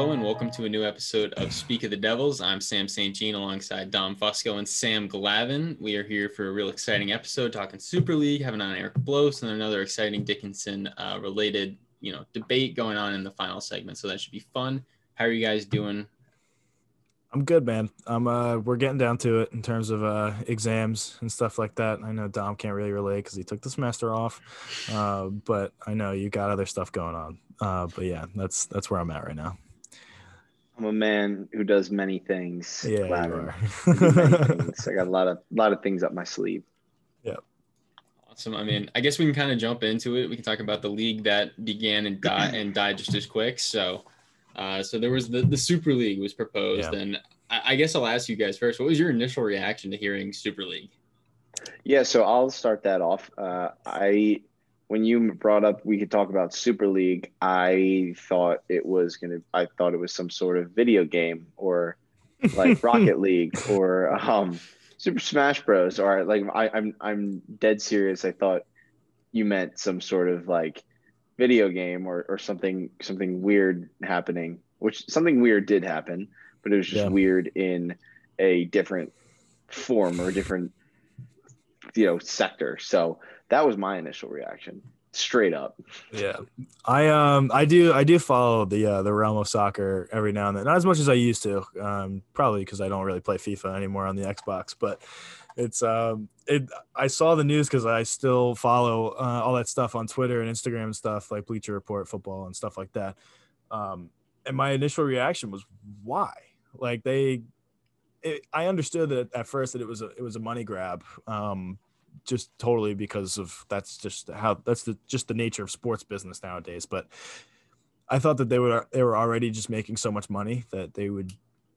Hello 0.00 0.12
and 0.12 0.22
welcome 0.22 0.50
to 0.52 0.64
a 0.64 0.68
new 0.68 0.82
episode 0.82 1.34
of 1.34 1.52
Speak 1.52 1.82
of 1.82 1.90
the 1.90 1.96
Devils. 1.96 2.40
I'm 2.40 2.58
Sam 2.62 2.88
St. 2.88 3.14
Jean 3.14 3.34
alongside 3.34 3.90
Dom 3.90 4.16
Fusco 4.16 4.56
and 4.56 4.66
Sam 4.66 5.06
Glavin. 5.06 5.78
We 5.78 5.94
are 5.96 6.02
here 6.02 6.30
for 6.30 6.48
a 6.48 6.52
real 6.52 6.70
exciting 6.70 7.12
episode 7.12 7.52
talking 7.52 7.78
Super 7.78 8.14
League, 8.14 8.42
having 8.42 8.62
on 8.62 8.74
Eric 8.74 8.94
Bloes 8.94 9.42
and 9.42 9.52
another 9.52 9.82
exciting 9.82 10.24
Dickinson 10.24 10.86
uh, 10.96 11.18
related, 11.20 11.76
you 12.00 12.12
know, 12.12 12.24
debate 12.32 12.74
going 12.74 12.96
on 12.96 13.12
in 13.12 13.22
the 13.22 13.30
final 13.32 13.60
segment. 13.60 13.98
So 13.98 14.08
that 14.08 14.22
should 14.22 14.32
be 14.32 14.42
fun. 14.54 14.82
How 15.16 15.26
are 15.26 15.30
you 15.30 15.44
guys 15.44 15.66
doing? 15.66 16.06
I'm 17.34 17.44
good, 17.44 17.66
man. 17.66 17.90
I'm 18.06 18.26
uh 18.26 18.56
we're 18.56 18.76
getting 18.76 18.96
down 18.96 19.18
to 19.18 19.40
it 19.40 19.52
in 19.52 19.60
terms 19.60 19.90
of 19.90 20.02
uh 20.02 20.32
exams 20.46 21.18
and 21.20 21.30
stuff 21.30 21.58
like 21.58 21.74
that. 21.74 21.98
I 22.02 22.12
know 22.12 22.26
Dom 22.26 22.56
can't 22.56 22.74
really 22.74 22.92
relate 22.92 23.24
because 23.24 23.34
he 23.34 23.44
took 23.44 23.60
the 23.60 23.68
semester 23.68 24.14
off. 24.14 24.40
Uh, 24.90 25.26
but 25.26 25.74
I 25.86 25.92
know 25.92 26.12
you 26.12 26.30
got 26.30 26.48
other 26.48 26.64
stuff 26.64 26.90
going 26.90 27.14
on. 27.14 27.38
Uh, 27.60 27.86
but 27.94 28.06
yeah, 28.06 28.24
that's 28.34 28.64
that's 28.64 28.90
where 28.90 28.98
I'm 28.98 29.10
at 29.10 29.26
right 29.26 29.36
now. 29.36 29.58
I'm 30.80 30.86
a 30.86 30.92
man 30.92 31.46
who 31.52 31.62
does 31.62 31.90
many 31.90 32.18
things. 32.18 32.86
Yeah, 32.88 33.04
you 33.04 33.12
are. 33.14 33.54
I 33.86 33.90
many 33.92 34.54
things. 34.64 34.88
I 34.88 34.94
got 34.94 35.06
a 35.06 35.10
lot 35.10 35.28
of 35.28 35.38
lot 35.50 35.72
of 35.74 35.82
things 35.82 36.02
up 36.02 36.14
my 36.14 36.24
sleeve. 36.24 36.62
Yeah. 37.22 37.36
Awesome. 38.30 38.56
I 38.56 38.64
mean, 38.64 38.90
I 38.94 39.00
guess 39.00 39.18
we 39.18 39.26
can 39.26 39.34
kind 39.34 39.52
of 39.52 39.58
jump 39.58 39.82
into 39.82 40.16
it. 40.16 40.30
We 40.30 40.36
can 40.36 40.44
talk 40.44 40.60
about 40.60 40.80
the 40.80 40.88
league 40.88 41.22
that 41.24 41.62
began 41.66 42.06
and 42.06 42.18
died 42.20 42.54
and 42.54 42.72
died 42.72 42.96
just 42.96 43.14
as 43.14 43.26
quick. 43.26 43.58
So, 43.58 44.04
uh, 44.56 44.82
so 44.82 44.98
there 44.98 45.10
was 45.10 45.28
the 45.28 45.42
the 45.42 45.56
Super 45.56 45.92
League 45.92 46.18
was 46.18 46.32
proposed, 46.32 46.92
Yeah. 46.94 46.98
and 46.98 47.20
I, 47.50 47.60
I 47.66 47.76
guess 47.76 47.94
I'll 47.94 48.06
ask 48.06 48.28
you 48.30 48.36
guys 48.36 48.56
first. 48.56 48.80
What 48.80 48.86
was 48.88 48.98
your 48.98 49.10
initial 49.10 49.42
reaction 49.42 49.90
to 49.90 49.98
hearing 49.98 50.32
Super 50.32 50.62
League? 50.64 50.90
Yeah, 51.84 52.04
so 52.04 52.22
I'll 52.22 52.48
start 52.48 52.82
that 52.84 53.02
off. 53.02 53.30
Uh, 53.36 53.72
I 53.84 54.40
when 54.90 55.04
you 55.04 55.32
brought 55.34 55.62
up 55.64 55.86
we 55.86 56.00
could 56.00 56.10
talk 56.10 56.30
about 56.30 56.52
Super 56.52 56.88
League, 56.88 57.30
I 57.40 58.16
thought 58.18 58.64
it 58.68 58.84
was 58.84 59.18
gonna. 59.18 59.38
I 59.54 59.68
thought 59.78 59.94
it 59.94 59.98
was 60.00 60.12
some 60.12 60.30
sort 60.30 60.58
of 60.58 60.72
video 60.72 61.04
game 61.04 61.46
or 61.56 61.96
like 62.56 62.82
Rocket 62.82 63.20
League 63.20 63.54
or 63.70 64.12
um, 64.12 64.58
Super 64.98 65.20
Smash 65.20 65.62
Bros. 65.62 66.00
Or 66.00 66.24
like 66.24 66.42
I, 66.52 66.70
I'm 66.70 66.96
I'm 67.00 67.40
dead 67.60 67.80
serious. 67.80 68.24
I 68.24 68.32
thought 68.32 68.62
you 69.30 69.44
meant 69.44 69.78
some 69.78 70.00
sort 70.00 70.28
of 70.28 70.48
like 70.48 70.82
video 71.38 71.68
game 71.68 72.08
or, 72.08 72.26
or 72.28 72.38
something 72.38 72.90
something 73.00 73.42
weird 73.42 73.90
happening. 74.02 74.58
Which 74.80 75.08
something 75.08 75.40
weird 75.40 75.66
did 75.66 75.84
happen, 75.84 76.26
but 76.64 76.72
it 76.72 76.76
was 76.76 76.88
just 76.88 77.04
Yeah. 77.04 77.10
weird 77.10 77.46
in 77.54 77.94
a 78.40 78.64
different 78.64 79.12
form 79.68 80.20
or 80.20 80.30
a 80.30 80.34
different 80.34 80.72
you 81.94 82.06
know 82.06 82.18
sector. 82.18 82.76
So 82.80 83.20
that 83.50 83.66
was 83.66 83.76
my 83.76 83.98
initial 83.98 84.28
reaction, 84.30 84.82
straight 85.12 85.54
up. 85.54 85.80
Yeah, 86.12 86.38
I 86.84 87.08
um 87.08 87.50
I 87.52 87.64
do 87.64 87.92
I 87.92 88.04
do 88.04 88.18
follow 88.18 88.64
the 88.64 88.86
uh, 88.86 89.02
the 89.02 89.12
realm 89.12 89.36
of 89.36 89.48
soccer 89.48 90.08
every 90.12 90.32
now 90.32 90.48
and 90.48 90.56
then, 90.56 90.64
not 90.64 90.76
as 90.76 90.86
much 90.86 90.98
as 90.98 91.08
I 91.08 91.14
used 91.14 91.42
to. 91.44 91.64
Um, 91.80 92.22
probably 92.32 92.64
because 92.64 92.80
I 92.80 92.88
don't 92.88 93.04
really 93.04 93.20
play 93.20 93.36
FIFA 93.36 93.76
anymore 93.76 94.06
on 94.06 94.16
the 94.16 94.22
Xbox, 94.22 94.74
but 94.78 95.02
it's 95.56 95.82
um 95.82 96.28
it. 96.46 96.68
I 96.94 97.06
saw 97.08 97.34
the 97.34 97.44
news 97.44 97.68
because 97.68 97.86
I 97.86 98.02
still 98.04 98.54
follow 98.54 99.08
uh, 99.10 99.42
all 99.44 99.54
that 99.54 99.68
stuff 99.68 99.94
on 99.94 100.06
Twitter 100.06 100.40
and 100.40 100.50
Instagram 100.50 100.84
and 100.84 100.96
stuff 100.96 101.30
like 101.30 101.46
Bleacher 101.46 101.72
Report 101.72 102.08
football 102.08 102.46
and 102.46 102.56
stuff 102.56 102.78
like 102.78 102.92
that. 102.92 103.16
Um, 103.70 104.10
and 104.46 104.56
my 104.56 104.70
initial 104.70 105.04
reaction 105.04 105.50
was 105.50 105.64
why? 106.02 106.32
Like 106.74 107.02
they, 107.02 107.42
it, 108.22 108.46
I 108.52 108.66
understood 108.66 109.10
that 109.10 109.34
at 109.34 109.46
first 109.46 109.72
that 109.72 109.82
it 109.82 109.88
was 109.88 110.02
a 110.02 110.08
it 110.10 110.22
was 110.22 110.36
a 110.36 110.40
money 110.40 110.64
grab. 110.64 111.04
Um, 111.26 111.78
just 112.24 112.56
totally 112.58 112.94
because 112.94 113.38
of 113.38 113.64
that's 113.68 113.96
just 113.96 114.30
how 114.30 114.60
that's 114.64 114.82
the 114.82 114.96
just 115.06 115.28
the 115.28 115.34
nature 115.34 115.62
of 115.62 115.70
sports 115.70 116.02
business 116.02 116.42
nowadays. 116.42 116.86
But 116.86 117.06
I 118.08 118.18
thought 118.18 118.36
that 118.38 118.48
they 118.48 118.58
were 118.58 118.86
they 118.92 119.02
were 119.02 119.16
already 119.16 119.50
just 119.50 119.70
making 119.70 119.96
so 119.96 120.10
much 120.10 120.28
money 120.28 120.64
that 120.70 120.94
they 120.94 121.10
would 121.10 121.32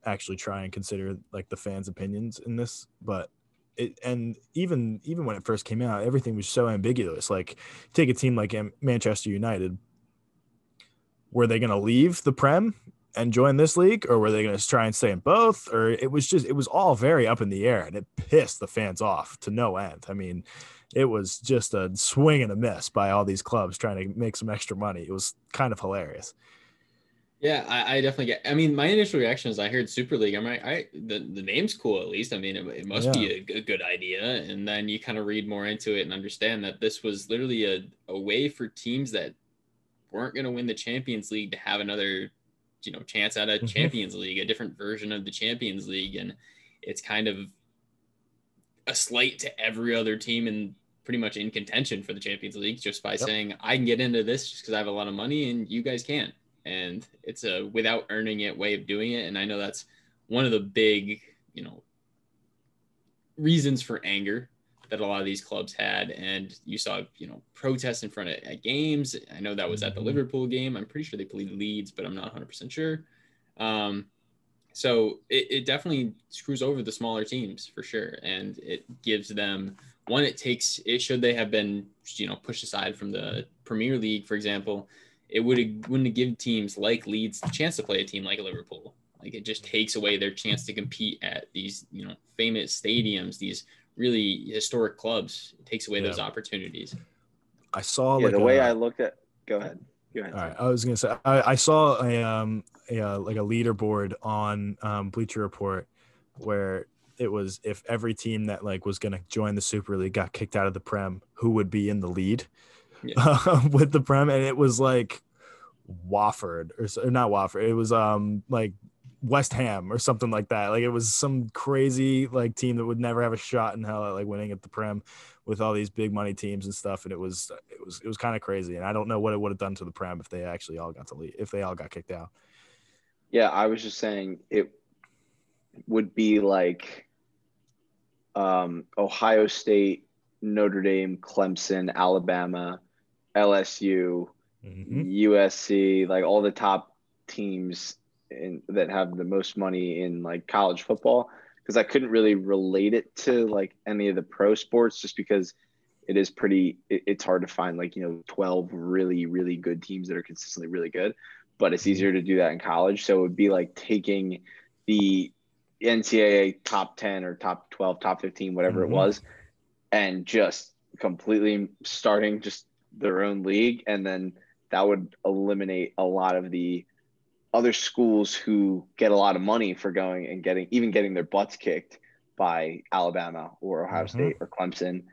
actually 0.06 0.38
try 0.38 0.64
and 0.64 0.72
consider 0.72 1.16
like 1.32 1.50
the 1.50 1.58
fans' 1.58 1.88
opinions 1.88 2.40
in 2.40 2.56
this. 2.56 2.88
But 3.02 3.30
it 3.78 4.00
and 4.04 4.38
even 4.54 5.00
even 5.04 5.26
when 5.26 5.36
it 5.36 5.46
first 5.46 5.66
came 5.66 5.82
out, 5.82 6.04
everything 6.04 6.36
was 6.36 6.48
so 6.48 6.68
ambiguous. 6.68 7.30
Like 7.30 7.56
take 7.94 8.10
a 8.10 8.14
team 8.14 8.36
like 8.36 8.56
Manchester 8.82 9.30
United, 9.30 9.78
were 11.32 11.48
they 11.48 11.60
going 11.60 11.70
to 11.70 11.78
leave 11.78 12.24
the 12.24 12.34
Prem 12.34 12.76
and 13.16 13.34
join 13.34 13.58
this 13.58 13.78
league 13.78 14.06
or 14.10 14.20
were 14.20 14.32
they 14.32 14.44
going 14.44 14.58
to 14.58 14.68
try 14.68 14.86
and 14.86 14.96
stay 14.96 15.12
in 15.12 15.20
both 15.20 15.72
or 15.74 15.90
it 15.90 16.12
was 16.12 16.28
just 16.28 16.46
it 16.46 16.54
was 16.54 16.68
all 16.68 16.96
very 16.96 17.28
up 17.28 17.42
in 17.42 17.50
the 17.50 17.66
air 17.68 17.82
and 17.82 17.96
it 17.96 18.06
pissed 18.16 18.60
the 18.60 18.68
fans 18.68 19.02
off 19.02 19.40
to 19.40 19.52
no 19.52 19.78
end 19.78 20.06
i 20.10 20.14
mean 20.14 20.44
it 20.96 21.06
was 21.06 21.40
just 21.40 21.74
a 21.74 21.90
swing 21.96 22.44
and 22.44 22.52
a 22.52 22.56
miss 22.56 22.90
by 22.90 23.12
all 23.12 23.26
these 23.26 23.42
clubs 23.42 23.78
trying 23.78 23.98
to 23.98 24.20
make 24.20 24.36
some 24.36 24.50
extra 24.50 24.76
money 24.76 25.02
it 25.02 25.12
was 25.12 25.34
kind 25.52 25.72
of 25.72 25.80
hilarious 25.80 26.34
Yeah, 27.44 27.66
I, 27.68 27.98
I 27.98 28.02
definitely 28.02 28.28
get. 28.28 28.42
I 28.46 28.54
mean, 28.54 28.74
my 28.74 28.86
initial 28.86 29.20
reaction 29.20 29.52
is 29.52 29.60
I 29.60 29.68
heard 29.68 29.90
Super 29.90 30.18
League. 30.18 30.34
I'm 30.34 30.46
like, 30.46 30.64
I 30.64 30.88
the, 30.94 31.20
the 31.20 31.42
name's 31.42 31.74
cool 31.74 32.02
at 32.02 32.08
least. 32.08 32.32
I 32.32 32.38
mean, 32.38 32.56
it, 32.56 32.66
it 32.68 32.88
must 32.88 33.12
be 33.12 33.44
a 33.50 33.60
good 33.60 33.82
idea. 33.82 34.44
And 34.44 34.66
then 34.66 34.88
you 34.88 34.98
kind 34.98 35.18
of 35.18 35.26
read 35.26 35.46
more 35.46 35.66
into 35.66 36.00
it 36.00 36.04
and 36.04 36.14
understand 36.14 36.64
that 36.64 36.80
this 36.80 37.04
was 37.04 37.30
literally 37.30 37.66
a, 37.66 37.84
a 38.08 38.18
way 38.18 38.48
for 38.48 38.70
teams 38.70 39.12
that 39.12 39.34
weren't 40.10 40.34
going 40.34 40.46
to 40.46 40.52
win 40.52 40.68
the 40.68 40.74
Champions 40.74 41.32
League 41.32 41.52
to 41.52 41.58
have 41.58 41.82
another, 41.82 42.32
you 42.86 42.92
know, 42.92 43.00
chance 43.00 43.38
at 43.38 43.50
a 43.50 43.60
Mhm. 43.60 43.68
Champions 43.70 44.16
League, 44.16 44.40
a 44.40 44.46
different 44.46 44.78
version 44.78 45.12
of 45.12 45.26
the 45.26 45.32
Champions 45.32 45.88
League, 45.88 46.16
and 46.16 46.36
it's 46.82 47.02
kind 47.02 47.28
of 47.28 47.50
a 48.88 48.96
slight 48.96 49.40
to 49.40 49.60
every 49.60 49.96
other 49.96 50.18
team 50.18 50.48
and 50.48 50.76
pretty 51.06 51.18
much 51.18 51.38
in 51.38 51.52
contention 51.52 52.04
for 52.04 52.14
the 52.14 52.20
Champions 52.20 52.56
League 52.56 52.80
just 52.80 53.04
by 53.04 53.16
saying 53.16 53.54
I 53.60 53.76
can 53.76 53.86
get 53.86 54.00
into 54.00 54.24
this 54.24 54.50
just 54.50 54.64
because 54.64 54.74
I 54.74 54.78
have 54.78 54.88
a 54.88 54.92
lot 54.92 55.08
of 55.08 55.14
money 55.14 55.50
and 55.50 55.70
you 55.70 55.82
guys 55.82 56.04
can't 56.04 56.34
and 56.66 57.06
it's 57.24 57.44
a 57.44 57.64
without 57.64 58.06
earning 58.10 58.42
it 58.42 58.58
way 58.58 58.74
of 58.74 58.88
doing 58.88 59.12
it 59.12 59.26
and 59.28 59.38
i 59.38 59.44
know 59.44 59.58
that's 59.58 59.84
one 60.28 60.46
of 60.46 60.52
the 60.52 60.60
big 60.62 61.20
you 61.54 61.62
know 61.62 61.84
reasons 63.38 63.82
for 63.82 64.00
anger 64.06 64.50
that 64.94 65.02
a 65.02 65.06
lot 65.06 65.20
of 65.20 65.26
these 65.26 65.44
clubs 65.44 65.74
had 65.74 66.12
and 66.12 66.60
you 66.66 66.78
saw 66.78 67.02
you 67.18 67.26
know 67.26 67.42
protests 67.56 68.04
in 68.04 68.12
front 68.12 68.30
of 68.30 68.36
at 68.44 68.62
games 68.62 69.16
i 69.36 69.40
know 69.40 69.56
that 69.56 69.68
was 69.68 69.82
at 69.82 69.96
the 69.96 70.02
Mhm. 70.02 70.06
liverpool 70.06 70.46
game 70.46 70.78
i'm 70.78 70.86
pretty 70.86 71.04
sure 71.04 71.18
they 71.18 71.26
played 71.26 71.52
leeds 71.52 71.90
but 71.92 72.06
i'm 72.06 72.16
not 72.16 72.26
100% 72.26 72.72
sure 72.72 73.04
um, 73.58 74.06
so 74.74 75.20
it, 75.30 75.48
it 75.52 75.66
definitely 75.66 76.14
screws 76.30 76.62
over 76.62 76.82
the 76.82 76.92
smaller 76.92 77.24
teams 77.24 77.66
for 77.66 77.84
sure 77.84 78.18
and 78.24 78.60
it 78.60 78.86
gives 79.02 79.30
them 79.30 79.76
one 80.08 80.24
it 80.24 80.38
takes 80.38 80.80
it 80.86 81.00
should 81.00 81.22
they 81.22 81.34
have 81.34 81.50
been 81.50 81.88
you 82.16 82.28
know 82.28 82.36
pushed 82.36 82.64
aside 82.64 82.96
from 82.96 83.12
the 83.12 83.46
premier 83.64 83.98
league 83.98 84.28
for 84.28 84.36
example 84.36 84.88
it 85.34 85.40
would 85.40 85.58
wouldn't 85.90 86.06
have 86.08 86.16
given 86.16 86.36
teams 86.36 86.78
like 86.78 87.08
Leeds 87.08 87.42
the 87.42 87.50
chance 87.50 87.76
to 87.78 87.84
play 87.84 88.02
a 88.02 88.06
team 88.06 88.24
like 88.24 88.40
Liverpool. 88.40 88.94
Like 89.22 89.34
it 89.34 89.46
just 89.46 89.64
takes 89.66 89.96
away 89.96 90.18
their 90.18 90.32
chance 90.32 90.66
to 90.66 90.74
compete 90.74 91.18
at 91.24 91.46
these, 91.54 91.86
you 91.92 92.06
know, 92.06 92.14
famous 92.38 92.80
stadiums, 92.80 93.40
these 93.40 93.66
really 93.96 94.46
historic 94.52 94.98
clubs. 94.98 95.54
It 95.60 95.66
takes 95.66 95.88
away 95.88 96.02
those 96.02 96.20
opportunities. 96.20 96.96
i 97.74 97.82
saw 97.82 98.18
yeah, 98.18 98.26
like 98.26 98.36
the 98.36 98.40
way 98.40 98.58
a- 98.58 98.70
I 98.70 98.72
looked 98.72 99.00
at. 99.00 99.18
Go 99.46 99.58
ahead. 99.58 99.80
Go 100.14 100.22
ahead. 100.22 100.34
All 100.34 100.42
right, 100.42 100.56
I 100.60 100.68
was 100.68 100.86
gonna 100.86 100.98
say 100.98 101.16
I, 101.26 101.52
I 101.52 101.56
saw 101.56 102.04
a 102.04 102.24
um 102.24 102.64
a, 102.90 103.00
uh, 103.00 103.20
like 103.20 103.38
a 103.38 103.40
leaderboard 103.40 104.14
on 104.22 104.78
um, 104.82 105.10
Bleacher 105.10 105.42
Report 105.42 105.88
where 106.38 106.88
it 107.18 107.32
was 107.32 107.60
if 107.64 107.84
every 107.88 108.14
team 108.14 108.46
that 108.46 108.64
like 108.64 108.86
was 108.86 109.00
gonna 109.00 109.20
join 109.28 109.56
the 109.56 109.62
Super 109.62 109.98
League 109.98 110.14
got 110.14 110.34
kicked 110.34 110.56
out 110.56 110.68
of 110.68 110.74
the 110.74 110.80
Prem, 110.80 111.22
who 111.34 111.52
would 111.52 111.70
be 111.70 111.90
in 111.90 112.00
the 112.00 112.08
lead 112.08 112.46
with 113.72 113.92
the 113.92 114.02
Prem, 114.02 114.30
and 114.30 114.44
it 114.44 114.56
was 114.56 114.80
like 114.80 115.22
Watford 115.86 116.72
or, 116.78 116.88
or 117.04 117.12
not 117.12 117.30
Watford, 117.30 117.66
it 117.66 117.74
was 117.74 117.92
um 117.92 118.44
like 118.50 118.74
West 119.24 119.54
Ham 119.54 119.92
or 119.92 119.98
something 119.98 120.30
like 120.30 120.50
that. 120.50 120.68
Like 120.68 120.84
it 120.84 120.90
was 120.90 121.14
some 121.14 121.50
crazy 121.50 122.28
like 122.28 122.56
team 122.56 122.76
that 122.76 122.86
would 122.86 123.00
never 123.00 123.24
have 123.24 123.34
a 123.34 123.38
shot 123.38 123.74
in 123.76 123.84
hell 123.84 124.06
at 124.06 124.14
like 124.14 124.28
winning 124.28 124.52
at 124.52 124.62
the 124.62 124.70
Prem 124.70 125.02
with 125.46 125.62
all 125.62 125.74
these 125.74 125.90
big 125.90 126.14
money 126.14 126.34
teams 126.34 126.66
and 126.66 126.76
stuff. 126.76 127.06
And 127.06 127.14
it 127.14 127.20
was 127.20 127.50
it 127.70 127.84
was 127.84 128.02
it 128.04 128.08
was 128.08 128.18
kind 128.18 128.36
of 128.36 128.42
crazy. 128.42 128.76
And 128.76 128.86
I 128.86 128.92
don't 128.92 129.08
know 129.08 129.20
what 129.20 129.34
it 129.34 129.40
would 129.40 129.52
have 129.52 129.58
done 129.58 129.76
to 129.76 129.86
the 129.86 129.92
Prem 129.92 130.20
if 130.20 130.28
they 130.28 130.44
actually 130.44 130.78
all 130.78 130.92
got 130.92 131.08
to 131.08 131.16
leave 131.16 131.34
if 131.40 131.52
they 131.52 131.62
all 131.62 131.74
got 131.74 131.90
kicked 131.90 132.12
out. 132.12 132.30
Yeah, 133.32 133.50
I 133.50 133.68
was 133.68 133.82
just 133.82 133.98
saying 133.98 134.40
it 134.50 134.72
would 135.88 136.14
be 136.14 136.40
like 136.40 137.08
um, 138.36 138.84
Ohio 138.98 139.48
State, 139.48 140.06
Notre 140.42 140.82
Dame, 140.82 141.18
Clemson, 141.18 141.94
Alabama, 141.94 142.80
LSU, 143.36 144.28
Mhm. 144.66 145.12
USC, 145.12 146.08
like 146.08 146.24
all 146.24 146.42
the 146.42 146.52
top 146.52 146.96
teams 147.28 147.98
in, 148.34 148.62
that 148.70 148.90
have 148.90 149.16
the 149.16 149.24
most 149.24 149.58
money 149.58 150.02
in 150.02 150.24
like 150.24 150.48
college 150.48 150.84
football. 150.84 151.30
Because 151.62 151.78
I 151.78 151.84
couldn't 151.84 152.10
really 152.10 152.36
relate 152.36 152.94
it 152.94 153.16
to 153.18 153.48
like 153.48 153.76
any 153.88 154.10
of 154.10 154.16
the 154.16 154.22
pro 154.22 154.56
sports, 154.56 155.00
just 155.00 155.16
because 155.16 155.54
it 156.08 156.18
is 156.18 156.30
pretty. 156.30 156.78
It, 156.90 157.04
it's 157.08 157.24
hard 157.24 157.42
to 157.42 157.48
find 157.48 157.78
like 157.78 157.96
you 157.96 158.04
know 158.04 158.24
twelve 158.28 158.70
really 158.72 159.26
really 159.26 159.56
good 159.56 159.82
teams 159.82 160.08
that 160.10 160.18
are 160.18 160.24
consistently 160.24 160.68
really 160.68 160.90
good, 160.90 161.14
but 161.58 161.74
it's 161.74 161.88
easier 161.88 162.12
to 162.12 162.22
do 162.22 162.38
that 162.38 162.52
in 162.52 162.60
college. 162.60 163.06
So 163.06 163.20
it 163.20 163.22
would 163.22 163.36
be 163.36 163.50
like 163.50 163.76
taking 163.76 164.42
the 164.88 165.32
NCAA 165.82 166.58
top 166.64 166.98
ten 166.98 167.24
or 167.24 167.36
top 167.36 167.70
twelve, 167.70 168.00
top 168.02 168.22
fifteen, 168.22 168.56
whatever 168.56 168.82
Mhm. 168.82 168.86
it 168.86 168.90
was, 168.90 169.22
and 169.92 170.26
just 170.26 170.74
completely 171.00 171.70
starting 171.84 172.42
just 172.42 172.66
their 172.98 173.24
own 173.24 173.44
league, 173.44 173.84
and 173.88 174.06
then 174.06 174.34
that 174.70 174.88
would 174.88 175.16
eliminate 175.26 175.94
a 175.98 176.04
lot 176.04 176.36
of 176.36 176.52
the 176.52 176.86
other 177.54 177.74
schools 177.74 178.34
who 178.34 178.86
get 178.98 179.12
a 179.12 179.16
lot 179.16 179.36
of 179.36 179.42
money 179.42 179.74
for 179.74 179.92
going 179.92 180.28
and 180.28 180.44
getting 180.44 180.68
even 180.72 180.92
getting 180.92 181.14
their 181.14 181.24
butts 181.24 181.56
kicked 181.56 182.00
by 182.36 182.82
Alabama 182.92 183.52
or 183.62 183.86
Ohio 183.86 184.06
mm-hmm. 184.06 184.18
State 184.18 184.38
or 184.40 184.48
Clemson. 184.48 185.04